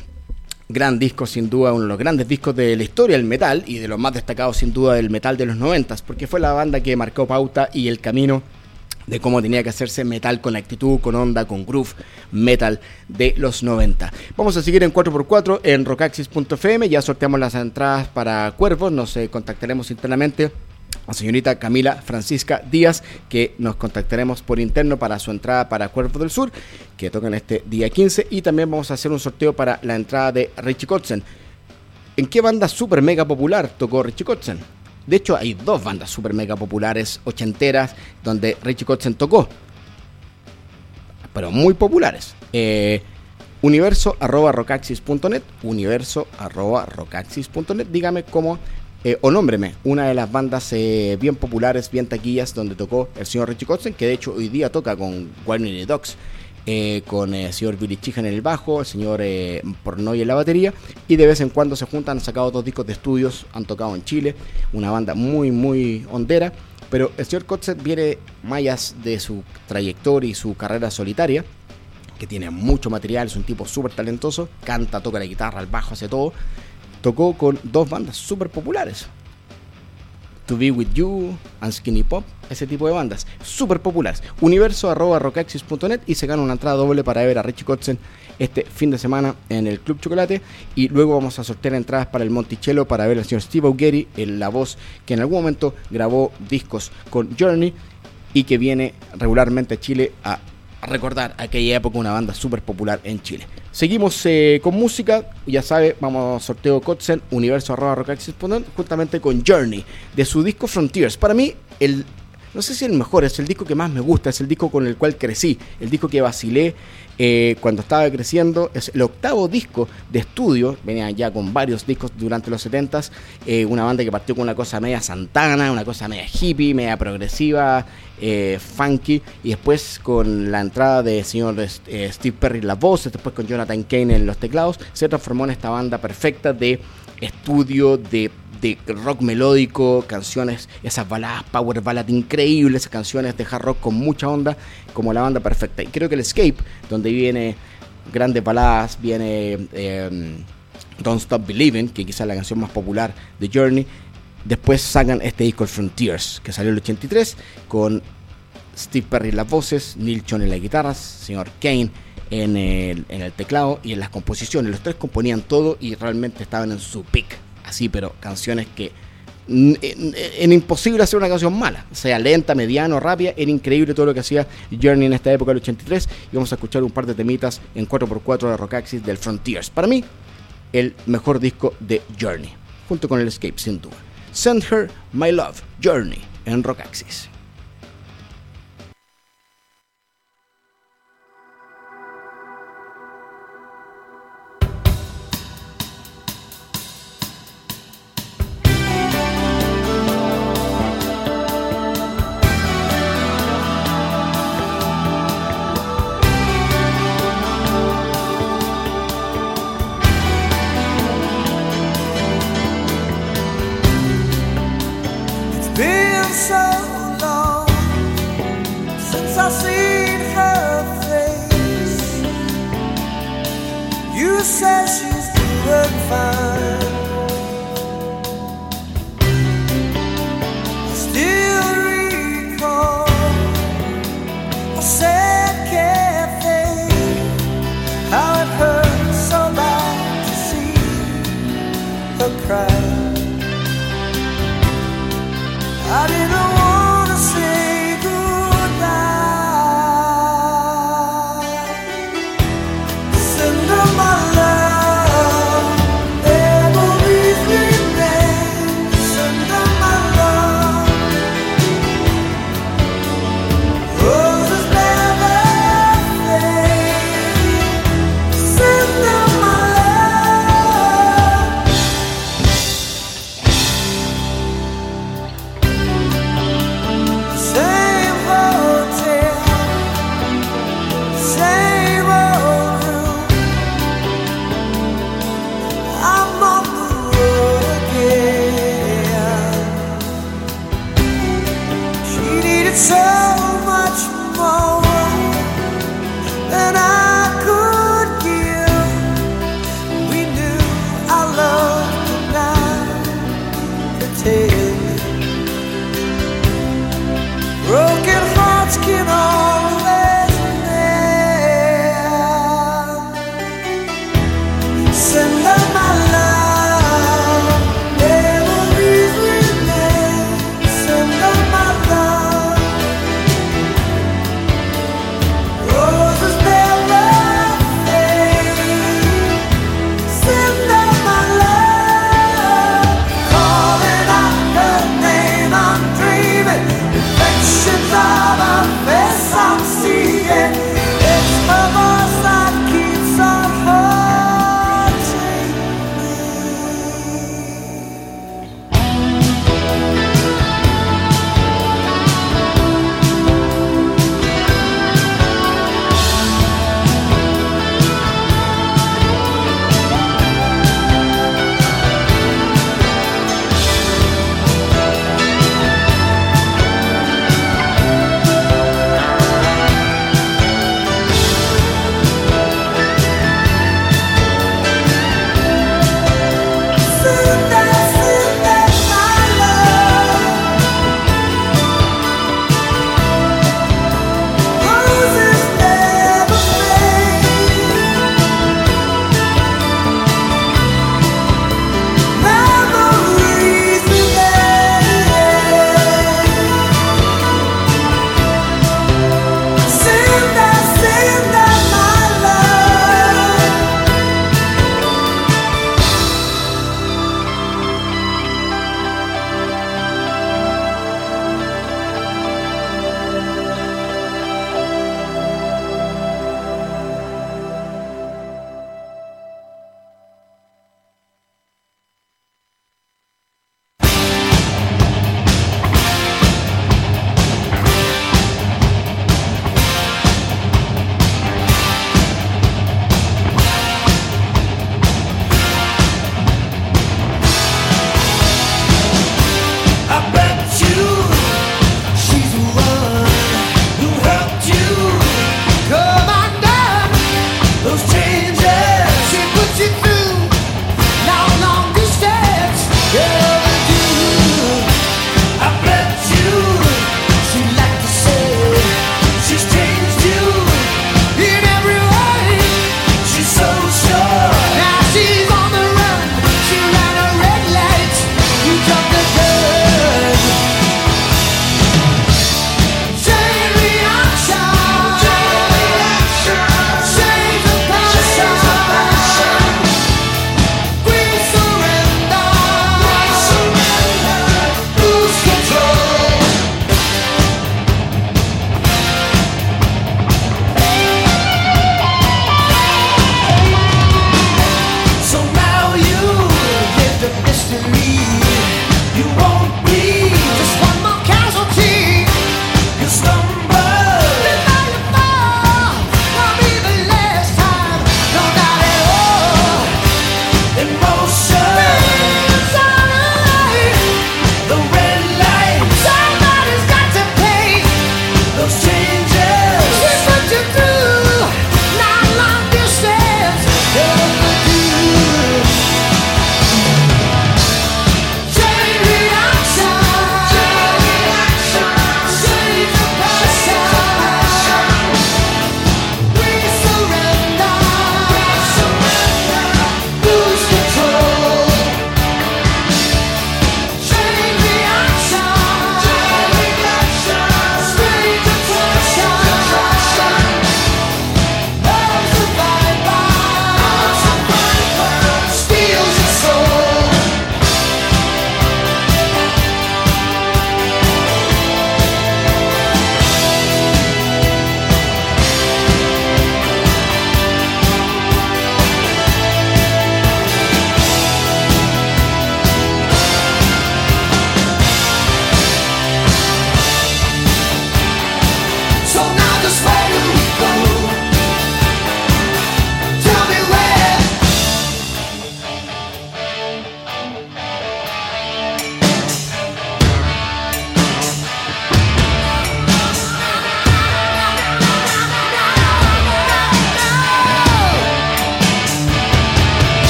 [0.67, 3.77] Gran disco, sin duda, uno de los grandes discos de la historia del metal y
[3.77, 6.81] de los más destacados, sin duda, del metal de los 90, porque fue la banda
[6.81, 8.43] que marcó pauta y el camino
[9.07, 11.93] de cómo tenía que hacerse metal con actitud, con onda, con groove
[12.33, 14.11] metal de los 90.
[14.35, 19.29] Vamos a seguir en 4x4 en rockaxis.fm, ya sorteamos las entradas para Cuervos, nos eh,
[19.29, 20.51] contactaremos internamente
[21.07, 26.19] a señorita Camila Francisca Díaz, que nos contactaremos por interno para su entrada para Cuervos
[26.19, 26.51] del Sur,
[26.97, 30.31] que tocan este día 15, y también vamos a hacer un sorteo para la entrada
[30.31, 31.23] de Richie Kotzen.
[32.17, 34.59] ¿En qué banda super mega popular tocó Richie Kotzen?
[35.05, 39.47] De hecho, hay dos bandas super mega populares, ochenteras, donde Richie Kotzen tocó.
[41.33, 42.33] Pero muy populares.
[42.53, 43.03] Eh,
[43.61, 47.87] universo arroba rocaxis.net, universo arroba rocaxis.net.
[47.87, 48.57] Dígame cómo,
[49.05, 53.27] eh, o nómbreme, una de las bandas eh, bien populares, bien taquillas, donde tocó el
[53.27, 56.17] señor Richie Kotzen, que de hecho hoy día toca con Warner Dogs.
[56.67, 60.33] Eh, con el señor Billy Chihan en el bajo, el señor eh, Pornoy en la
[60.33, 60.73] batería,
[61.07, 63.93] y de vez en cuando se juntan, han sacado dos discos de estudios, han tocado
[63.93, 64.33] en Chile,
[64.73, 66.51] una banda muy, muy hondera,
[66.89, 71.45] pero el señor Kotzen viene mayas de su trayectoria y su carrera solitaria,
[72.17, 75.93] que tiene mucho material, es un tipo súper talentoso, canta, toca la guitarra, el bajo,
[75.93, 76.33] hace todo,
[77.05, 79.05] tocó con dos bandas súper populares.
[80.47, 84.23] To Be With You, and Skinny Pop, ese tipo de bandas, súper populares.
[84.41, 87.99] Universo arroba rockaxis.net y se gana una entrada doble para ver a Richie Kotzen
[88.39, 90.41] este fin de semana en el Club Chocolate.
[90.73, 94.39] Y luego vamos a sortear entradas para el Monticello para ver al señor Steve en
[94.39, 97.71] la voz que en algún momento grabó discos con Journey
[98.33, 100.39] y que viene regularmente a Chile a
[100.81, 103.45] recordar aquella época una banda súper popular en Chile.
[103.75, 108.05] Seguimos eh, con música, ya sabe, vamos a sorteo Kotzen, universo arroba
[108.73, 109.83] juntamente con Journey,
[110.15, 111.17] de su disco Frontiers.
[111.17, 112.05] Para mí, el,
[112.53, 114.71] no sé si el mejor, es el disco que más me gusta, es el disco
[114.71, 116.73] con el cual crecí, el disco que vacilé
[117.17, 122.11] eh, cuando estaba creciendo, es el octavo disco de estudio, venía ya con varios discos
[122.17, 123.11] durante los 70s,
[123.45, 126.97] eh, una banda que partió con una cosa media santana, una cosa media hippie, media
[126.97, 127.85] progresiva,
[128.19, 133.11] eh, funky, y después con la entrada de señor eh, Steve Perry en las voces,
[133.11, 136.79] después con Jonathan Kane en los teclados, se transformó en esta banda perfecta de
[137.21, 138.29] estudio, de
[138.87, 144.57] rock melódico, canciones, esas baladas power ballad increíbles, canciones de hard rock con mucha onda,
[144.93, 145.83] como la banda perfecta.
[145.83, 146.55] Y creo que el Escape,
[146.89, 147.55] donde viene
[148.11, 150.35] grandes baladas, viene eh,
[151.01, 153.85] Don't Stop Believing, que quizás es la canción más popular de Journey.
[154.43, 157.37] Después sacan este disco Frontiers, que salió en el 83,
[157.67, 158.01] con
[158.77, 161.89] Steve Perry en las voces, Neil Schon en las guitarras, señor Kane
[162.31, 164.71] en el, en el teclado y en las composiciones.
[164.71, 167.44] Los tres componían todo y realmente estaban en su pick.
[167.65, 168.91] Así, pero canciones que
[169.47, 169.73] mm,
[170.39, 174.19] era imposible hacer una canción mala, sea lenta, mediano, rápida, era increíble todo lo que
[174.19, 177.61] hacía Journey en esta época del 83 y vamos a escuchar un par de temitas
[177.73, 179.69] en 4x4 de Rockaxis del Frontiers.
[179.69, 180.03] Para mí,
[180.71, 182.53] el mejor disco de Journey,
[182.87, 183.95] junto con el Escape sin duda.
[184.31, 187.29] Send Her My Love, Journey en Rockaxis.
[224.55, 226.93] Said she's doing fine.
[230.79, 233.05] I still recall
[234.77, 236.63] a sad cafe.
[238.09, 240.75] How it hurts so bad to see
[242.19, 242.79] her cry.
[245.91, 246.24] I didn't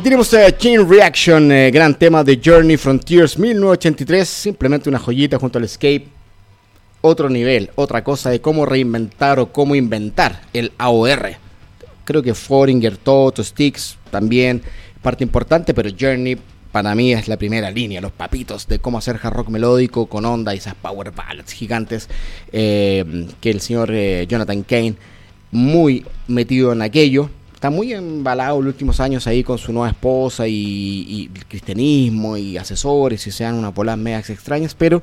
[0.00, 5.38] Y tenemos a Chain Reaction, eh, gran tema de Journey Frontiers 1983, simplemente una joyita
[5.38, 6.08] junto al Escape.
[7.02, 11.32] Otro nivel, otra cosa de cómo reinventar o cómo inventar el AOR.
[12.06, 14.62] Creo que Foringer, Toto, Sticks también,
[15.02, 16.38] parte importante, pero Journey
[16.72, 20.24] para mí es la primera línea, los papitos de cómo hacer hard rock melódico con
[20.24, 22.08] onda y esas power ballads gigantes
[22.52, 24.94] eh, que el señor eh, Jonathan Kane,
[25.50, 27.28] muy metido en aquello,
[27.60, 32.38] está muy embalado en los últimos años ahí con su nueva esposa y, el cristianismo
[32.38, 35.02] y asesores y sean una polas medias extrañas, pero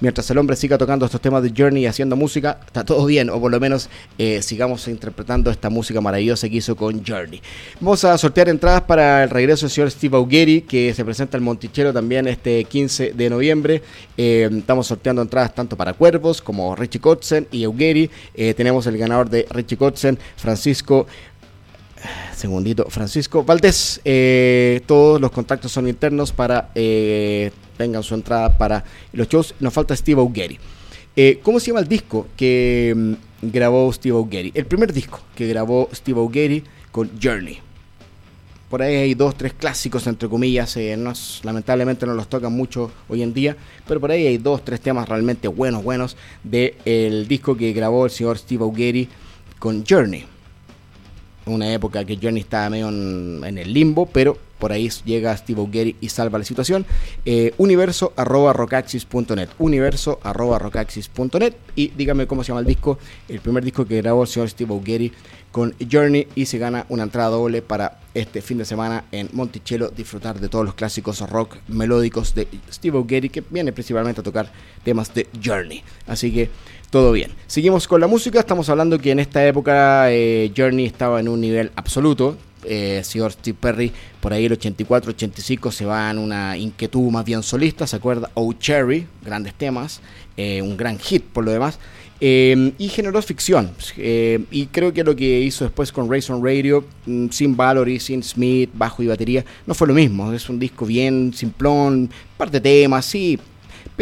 [0.00, 3.30] mientras el hombre siga tocando estos temas de Journey y haciendo música, está todo bien,
[3.30, 3.88] o por lo menos
[4.18, 7.40] eh, sigamos interpretando esta música maravillosa que hizo con Journey.
[7.78, 11.44] Vamos a sortear entradas para el regreso del señor Steve Augeri, que se presenta en
[11.44, 13.80] Monticello también este 15 de noviembre.
[14.16, 18.10] Eh, estamos sorteando entradas tanto para Cuervos como Richie Kotzen y Augeri.
[18.34, 21.06] Eh, tenemos el ganador de Richie Kotzen, Francisco
[22.34, 24.00] segundito, Francisco Valdés.
[24.04, 29.54] Eh, todos los contactos son internos para eh, tengan su entrada para los shows.
[29.60, 30.58] Nos falta Steve Augeri.
[31.14, 34.52] Eh, ¿Cómo se llama el disco que mm, grabó Steve Augeri?
[34.54, 37.58] El primer disco que grabó Steve Augeri con Journey.
[38.70, 40.76] Por ahí hay dos, tres clásicos, entre comillas.
[40.78, 41.12] eh, no
[41.42, 43.56] lamentablemente no los tocan mucho hoy en día.
[43.86, 46.16] Pero por ahí hay dos, tres temas realmente buenos, buenos.
[46.42, 49.08] Del disco que grabó el señor Steve Augeri
[49.58, 50.24] con Journey
[51.46, 55.60] una época que Journey estaba medio en, en el limbo, pero por ahí llega Steve
[55.60, 56.86] Augeri y salva la situación.
[57.24, 58.54] Eh, universo arroba.
[59.58, 60.70] Universo arroba.
[61.74, 62.96] Y dígame cómo se llama el disco.
[63.28, 65.12] El primer disco que grabó el señor Steve Augeri
[65.50, 69.90] con Journey y se gana una entrada doble para este fin de semana en Monticello
[69.90, 74.52] disfrutar de todos los clásicos rock melódicos de Steve Augeri que viene principalmente a tocar
[74.84, 75.82] temas de Journey.
[76.06, 76.50] Así que
[76.92, 77.30] todo bien.
[77.46, 78.38] Seguimos con la música.
[78.38, 82.36] Estamos hablando que en esta época eh, Journey estaba en un nivel absoluto.
[82.64, 83.90] Eh, señor Steve Perry,
[84.20, 87.86] por ahí el 84-85 se va en una inquietud más bien solista.
[87.86, 88.30] ¿Se acuerda?
[88.34, 90.00] Oh Cherry, grandes temas.
[90.36, 91.78] eh, un gran hit por lo demás.
[92.20, 93.70] Eh, y generó ficción.
[94.50, 98.70] Y creo que lo que hizo después con Rayson Radio, mm, sin Valory, sin Smith,
[98.74, 100.30] bajo y batería, no fue lo mismo.
[100.32, 103.38] Es un disco bien simplón, parte de temas, sí,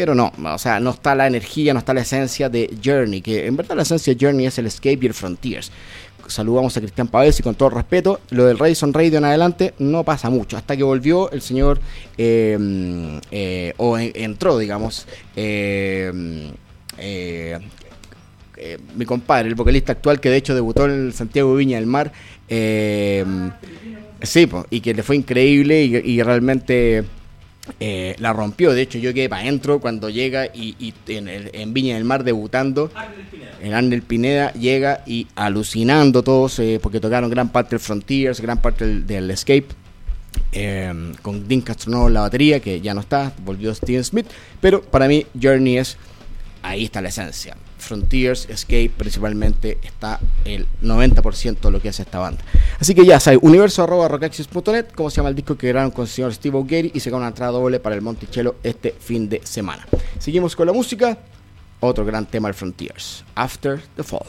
[0.01, 3.45] pero no, o sea, no está la energía, no está la esencia de Journey, que
[3.47, 5.71] en verdad la esencia de Journey es el Escape y el Frontiers.
[6.27, 10.03] Saludamos a Cristian Pavés y con todo respeto, lo del Radisson Radio en adelante no
[10.03, 11.81] pasa mucho, hasta que volvió el señor,
[12.17, 15.07] eh, eh, o en- entró, digamos,
[15.37, 16.51] eh,
[16.97, 17.59] eh,
[18.57, 22.11] eh, mi compadre, el vocalista actual que de hecho debutó en Santiago Viña del Mar.
[22.49, 23.23] eh,
[24.23, 27.05] sí, po, y que le fue increíble y realmente
[27.79, 28.73] eh, la rompió.
[28.73, 32.91] De hecho, yo quedé para adentro cuando llega y, en, en Viña del Mar debutando.
[33.63, 38.61] El Arnel Pineda llega y alucinando todos, eh, porque tocaron gran parte del Frontiers, gran
[38.61, 39.67] parte del, Escape.
[40.53, 44.27] eh, con Dean Castronovo en la batería, que ya no está, volvió Steven Smith.
[44.61, 45.97] Pero para mí, Journey es
[46.63, 47.57] ahí está la esencia.
[47.81, 52.43] Frontiers, Escape, principalmente está el 90% de lo que hace esta banda.
[52.79, 56.05] Así que ya sabes, universo arroba rockexis.net, cómo se llama el disco que grabaron con
[56.05, 59.41] el señor Steve O'Gary y se una entrada doble para el Monticello este fin de
[59.45, 59.87] semana.
[60.19, 61.19] Seguimos con la música,
[61.81, 64.27] otro gran tema del Frontiers, After the Fall.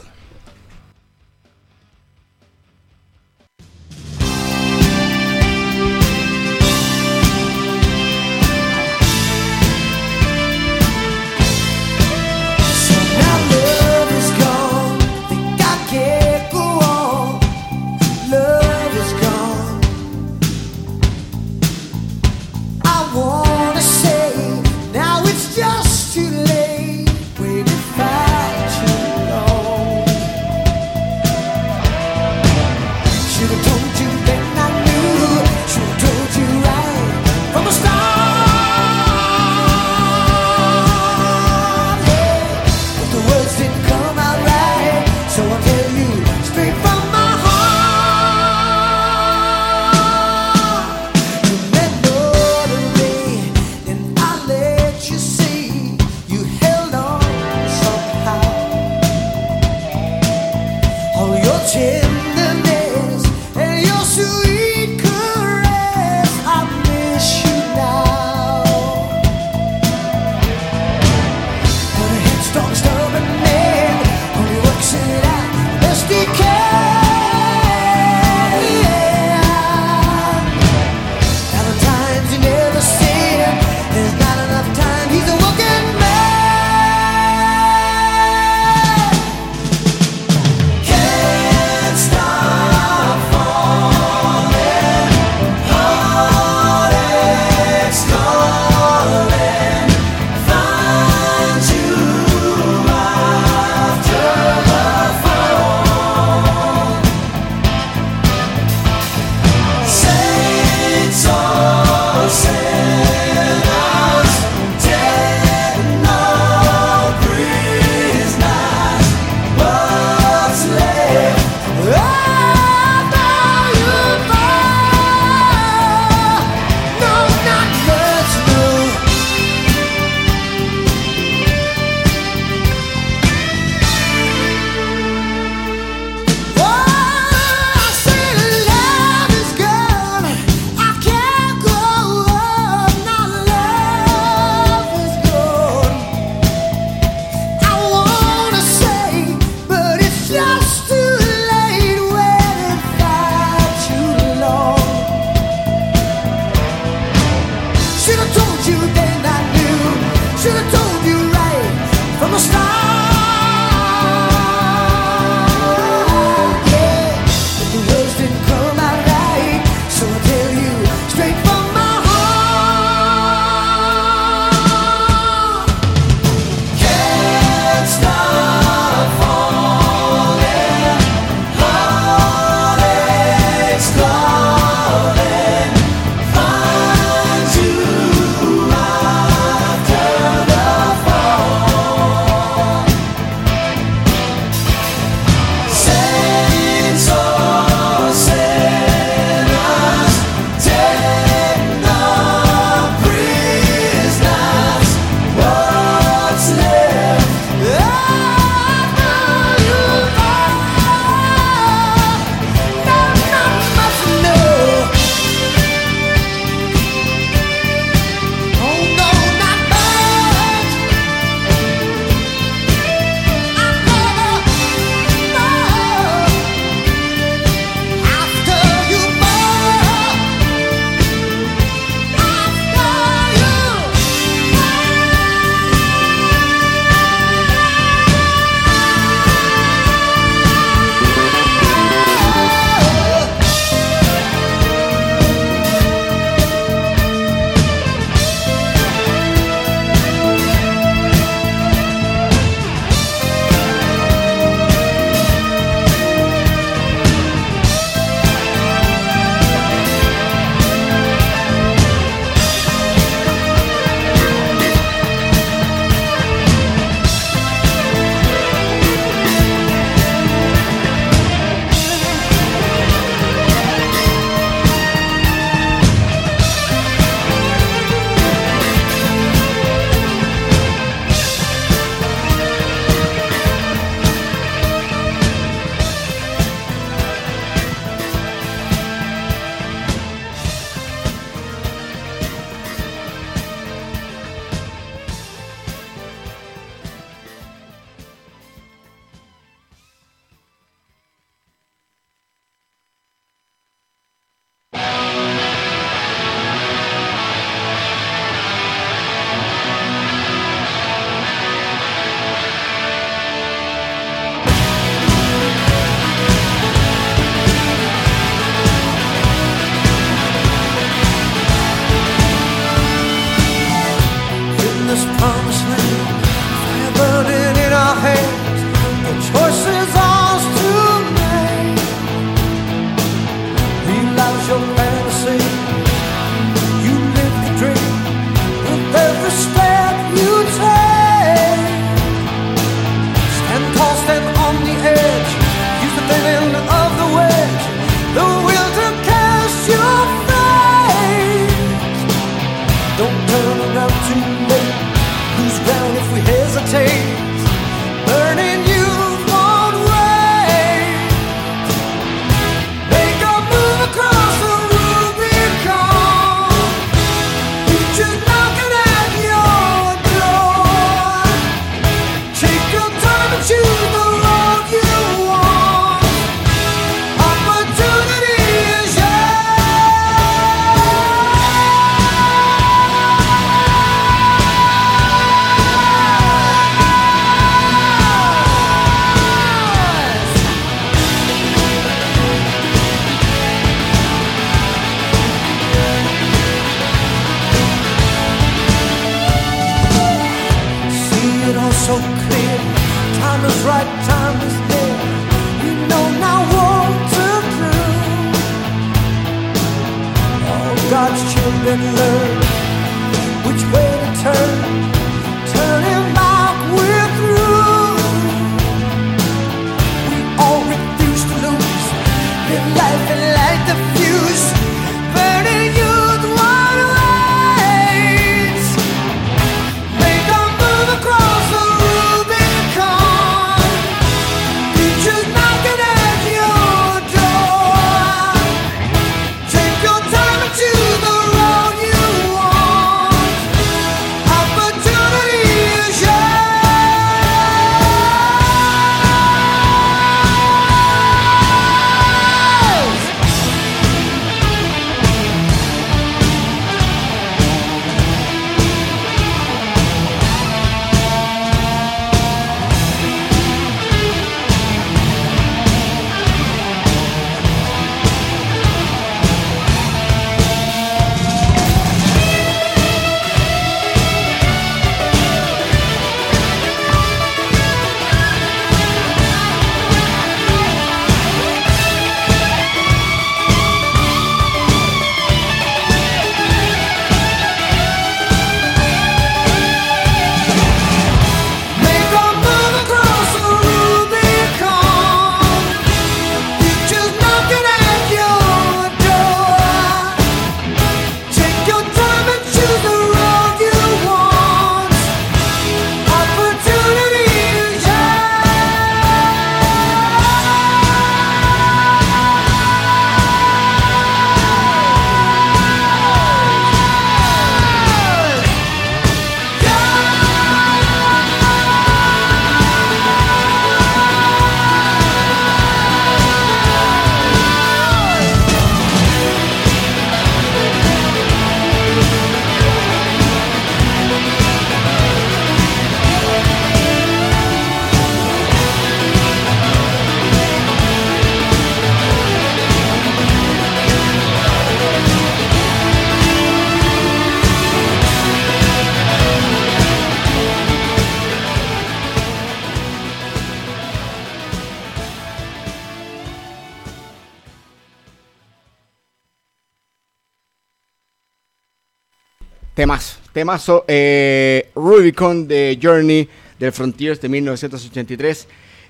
[562.82, 566.28] Temas, temazo, eh, Rubicon de Journey
[566.58, 568.48] del Frontiers de 1983,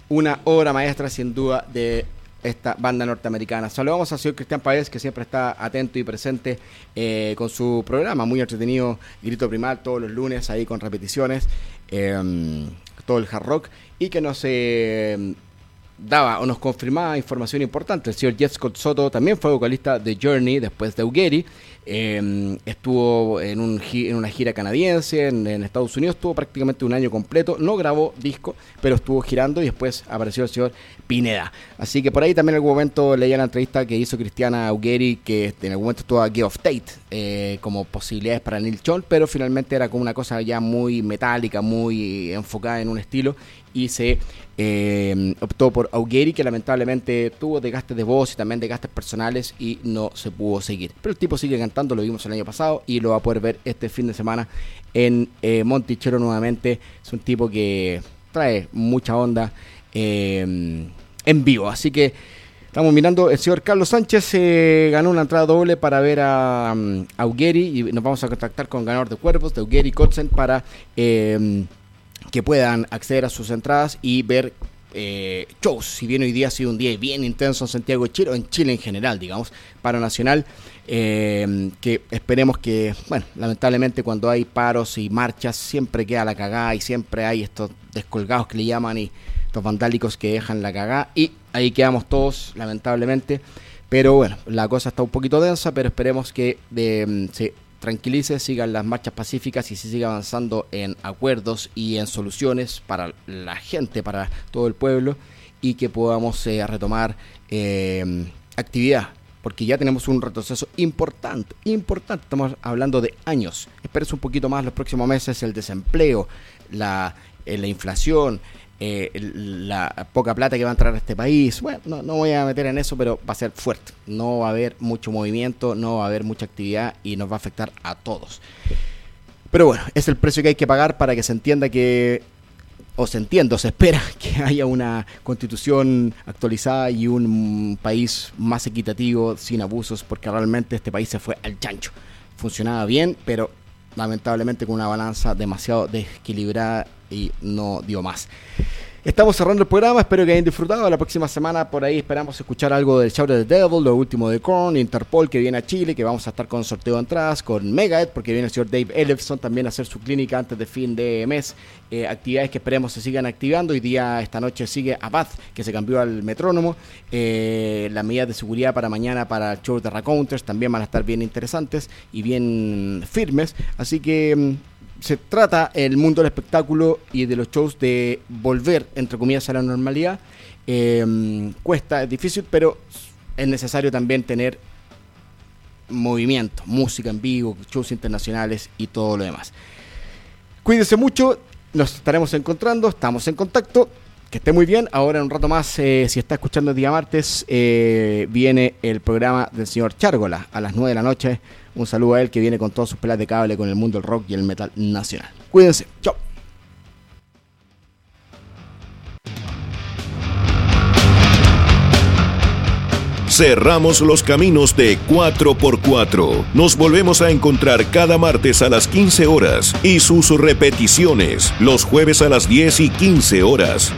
[0.08, 2.06] una obra maestra sin duda de
[2.42, 3.68] esta banda norteamericana.
[3.68, 6.58] Saludamos al señor Cristian Paez, que siempre está atento y presente
[6.96, 11.46] eh, con su programa, muy entretenido, Grito Primal, todos los lunes, ahí con repeticiones,
[11.90, 12.18] eh,
[13.04, 15.34] todo el hard rock, y que nos eh,
[15.98, 18.10] daba o nos confirmaba información importante.
[18.10, 21.44] El señor Jet Scott Soto también fue vocalista de Journey después de Ugeri.
[21.84, 27.10] Eh, estuvo en, un, en una gira canadiense en, Estados Unidos, estuvo prácticamente un año
[27.10, 30.72] completo, no grabó disco, pero estuvo girando y después apareció el señor
[31.08, 31.52] Pineda.
[31.78, 35.16] Así que por ahí también en algún momento leía la entrevista que hizo Cristiana Ugeri,
[35.16, 38.80] que este, en algún momento estuvo a Give of Tate eh, como posibilidades para Neil
[38.80, 43.34] Chon, pero finalmente era como una cosa ya muy metálica, muy enfocada en un estilo
[43.74, 44.18] y se
[44.58, 49.78] eh, optó por Augueri, que lamentablemente tuvo desgastes de voz y también desgastes personales y
[49.82, 50.92] no se pudo seguir.
[51.00, 53.40] Pero el tipo sigue cantando, lo vimos el año pasado y lo va a poder
[53.40, 54.48] ver este fin de semana
[54.94, 56.80] en eh, Monticello nuevamente.
[57.02, 58.02] Es un tipo que
[58.32, 59.52] trae mucha onda
[59.92, 60.86] eh,
[61.24, 62.12] en vivo, así que
[62.72, 67.04] Estamos mirando, el señor Carlos Sánchez eh, ganó una entrada doble para ver a um,
[67.38, 70.64] y nos vamos a contactar con ganador de cuerpos de Augueri Kotzen para
[70.96, 71.66] eh,
[72.30, 74.52] que puedan acceder a sus entradas y ver
[74.94, 75.86] eh, shows.
[75.86, 78.34] Si bien hoy día ha sido un día bien intenso en Santiago de Chile, o
[78.34, 80.44] en Chile en general, digamos, para Nacional,
[80.86, 86.74] eh, que esperemos que, bueno, lamentablemente cuando hay paros y marchas siempre queda la cagada
[86.74, 89.10] y siempre hay estos descolgados que le llaman y
[89.46, 93.40] estos vandálicos que dejan la cagada y ahí quedamos todos, lamentablemente.
[93.88, 98.72] Pero bueno, la cosa está un poquito densa, pero esperemos que de, se tranquilice, sigan
[98.72, 104.04] las marchas pacíficas y se siga avanzando en acuerdos y en soluciones para la gente,
[104.04, 105.16] para todo el pueblo
[105.60, 107.16] y que podamos eh, retomar
[107.50, 108.24] eh,
[108.56, 109.08] actividad.
[109.42, 112.22] Porque ya tenemos un retroceso importante, importante.
[112.22, 113.66] Estamos hablando de años.
[113.82, 116.28] Espérese un poquito más los próximos meses el desempleo,
[116.70, 118.40] la, eh, la inflación,
[118.84, 121.60] eh, la poca plata que va a entrar a este país.
[121.60, 123.92] Bueno, no, no voy a meter en eso, pero va a ser fuerte.
[124.08, 127.34] No va a haber mucho movimiento, no va a haber mucha actividad y nos va
[127.34, 128.40] a afectar a todos.
[129.52, 132.24] Pero bueno, es el precio que hay que pagar para que se entienda que,
[132.96, 138.66] o se entienda, o se espera que haya una constitución actualizada y un país más
[138.66, 141.92] equitativo, sin abusos, porque realmente este país se fue al chancho.
[142.36, 143.48] funcionaba bien, pero
[143.94, 148.28] lamentablemente con una balanza demasiado desequilibrada y no dio más.
[149.04, 150.88] Estamos cerrando el programa, espero que hayan disfrutado.
[150.88, 154.30] La próxima semana por ahí esperamos escuchar algo del Shout of the Devil, lo último
[154.30, 157.42] de Korn, Interpol que viene a Chile, que vamos a estar con sorteo de entradas,
[157.42, 160.66] con Megadeth, porque viene el señor Dave Ellefson también a hacer su clínica antes de
[160.66, 161.56] fin de mes.
[161.90, 163.72] Eh, actividades que esperemos se sigan activando.
[163.72, 166.76] Hoy día, esta noche sigue Abad, que se cambió al metrónomo.
[167.10, 170.84] Eh, las medidas de seguridad para mañana para el show de Racounters también van a
[170.84, 173.56] estar bien interesantes y bien firmes.
[173.78, 174.71] Así que mm,
[175.02, 179.54] se trata el mundo del espectáculo y de los shows de volver, entre comillas, a
[179.54, 180.20] la normalidad.
[180.64, 182.78] Eh, cuesta, es difícil, pero
[183.36, 184.60] es necesario también tener
[185.88, 189.52] movimiento, música en vivo, shows internacionales y todo lo demás.
[190.62, 191.40] Cuídense mucho,
[191.72, 193.88] nos estaremos encontrando, estamos en contacto.
[194.30, 194.88] Que esté muy bien.
[194.92, 199.00] Ahora en un rato más, eh, si está escuchando el día martes, eh, viene el
[199.00, 201.40] programa del señor Chárgola a las 9 de la noche.
[201.74, 203.98] Un saludo a él que viene con todas sus pelas de cable con el mundo
[203.98, 205.30] del rock y el metal nacional.
[205.50, 205.86] Cuídense.
[206.02, 206.16] Chao.
[213.32, 216.44] Cerramos los caminos de 4x4.
[216.52, 222.20] Nos volvemos a encontrar cada martes a las 15 horas y sus repeticiones los jueves
[222.20, 223.90] a las 10 y 15 horas.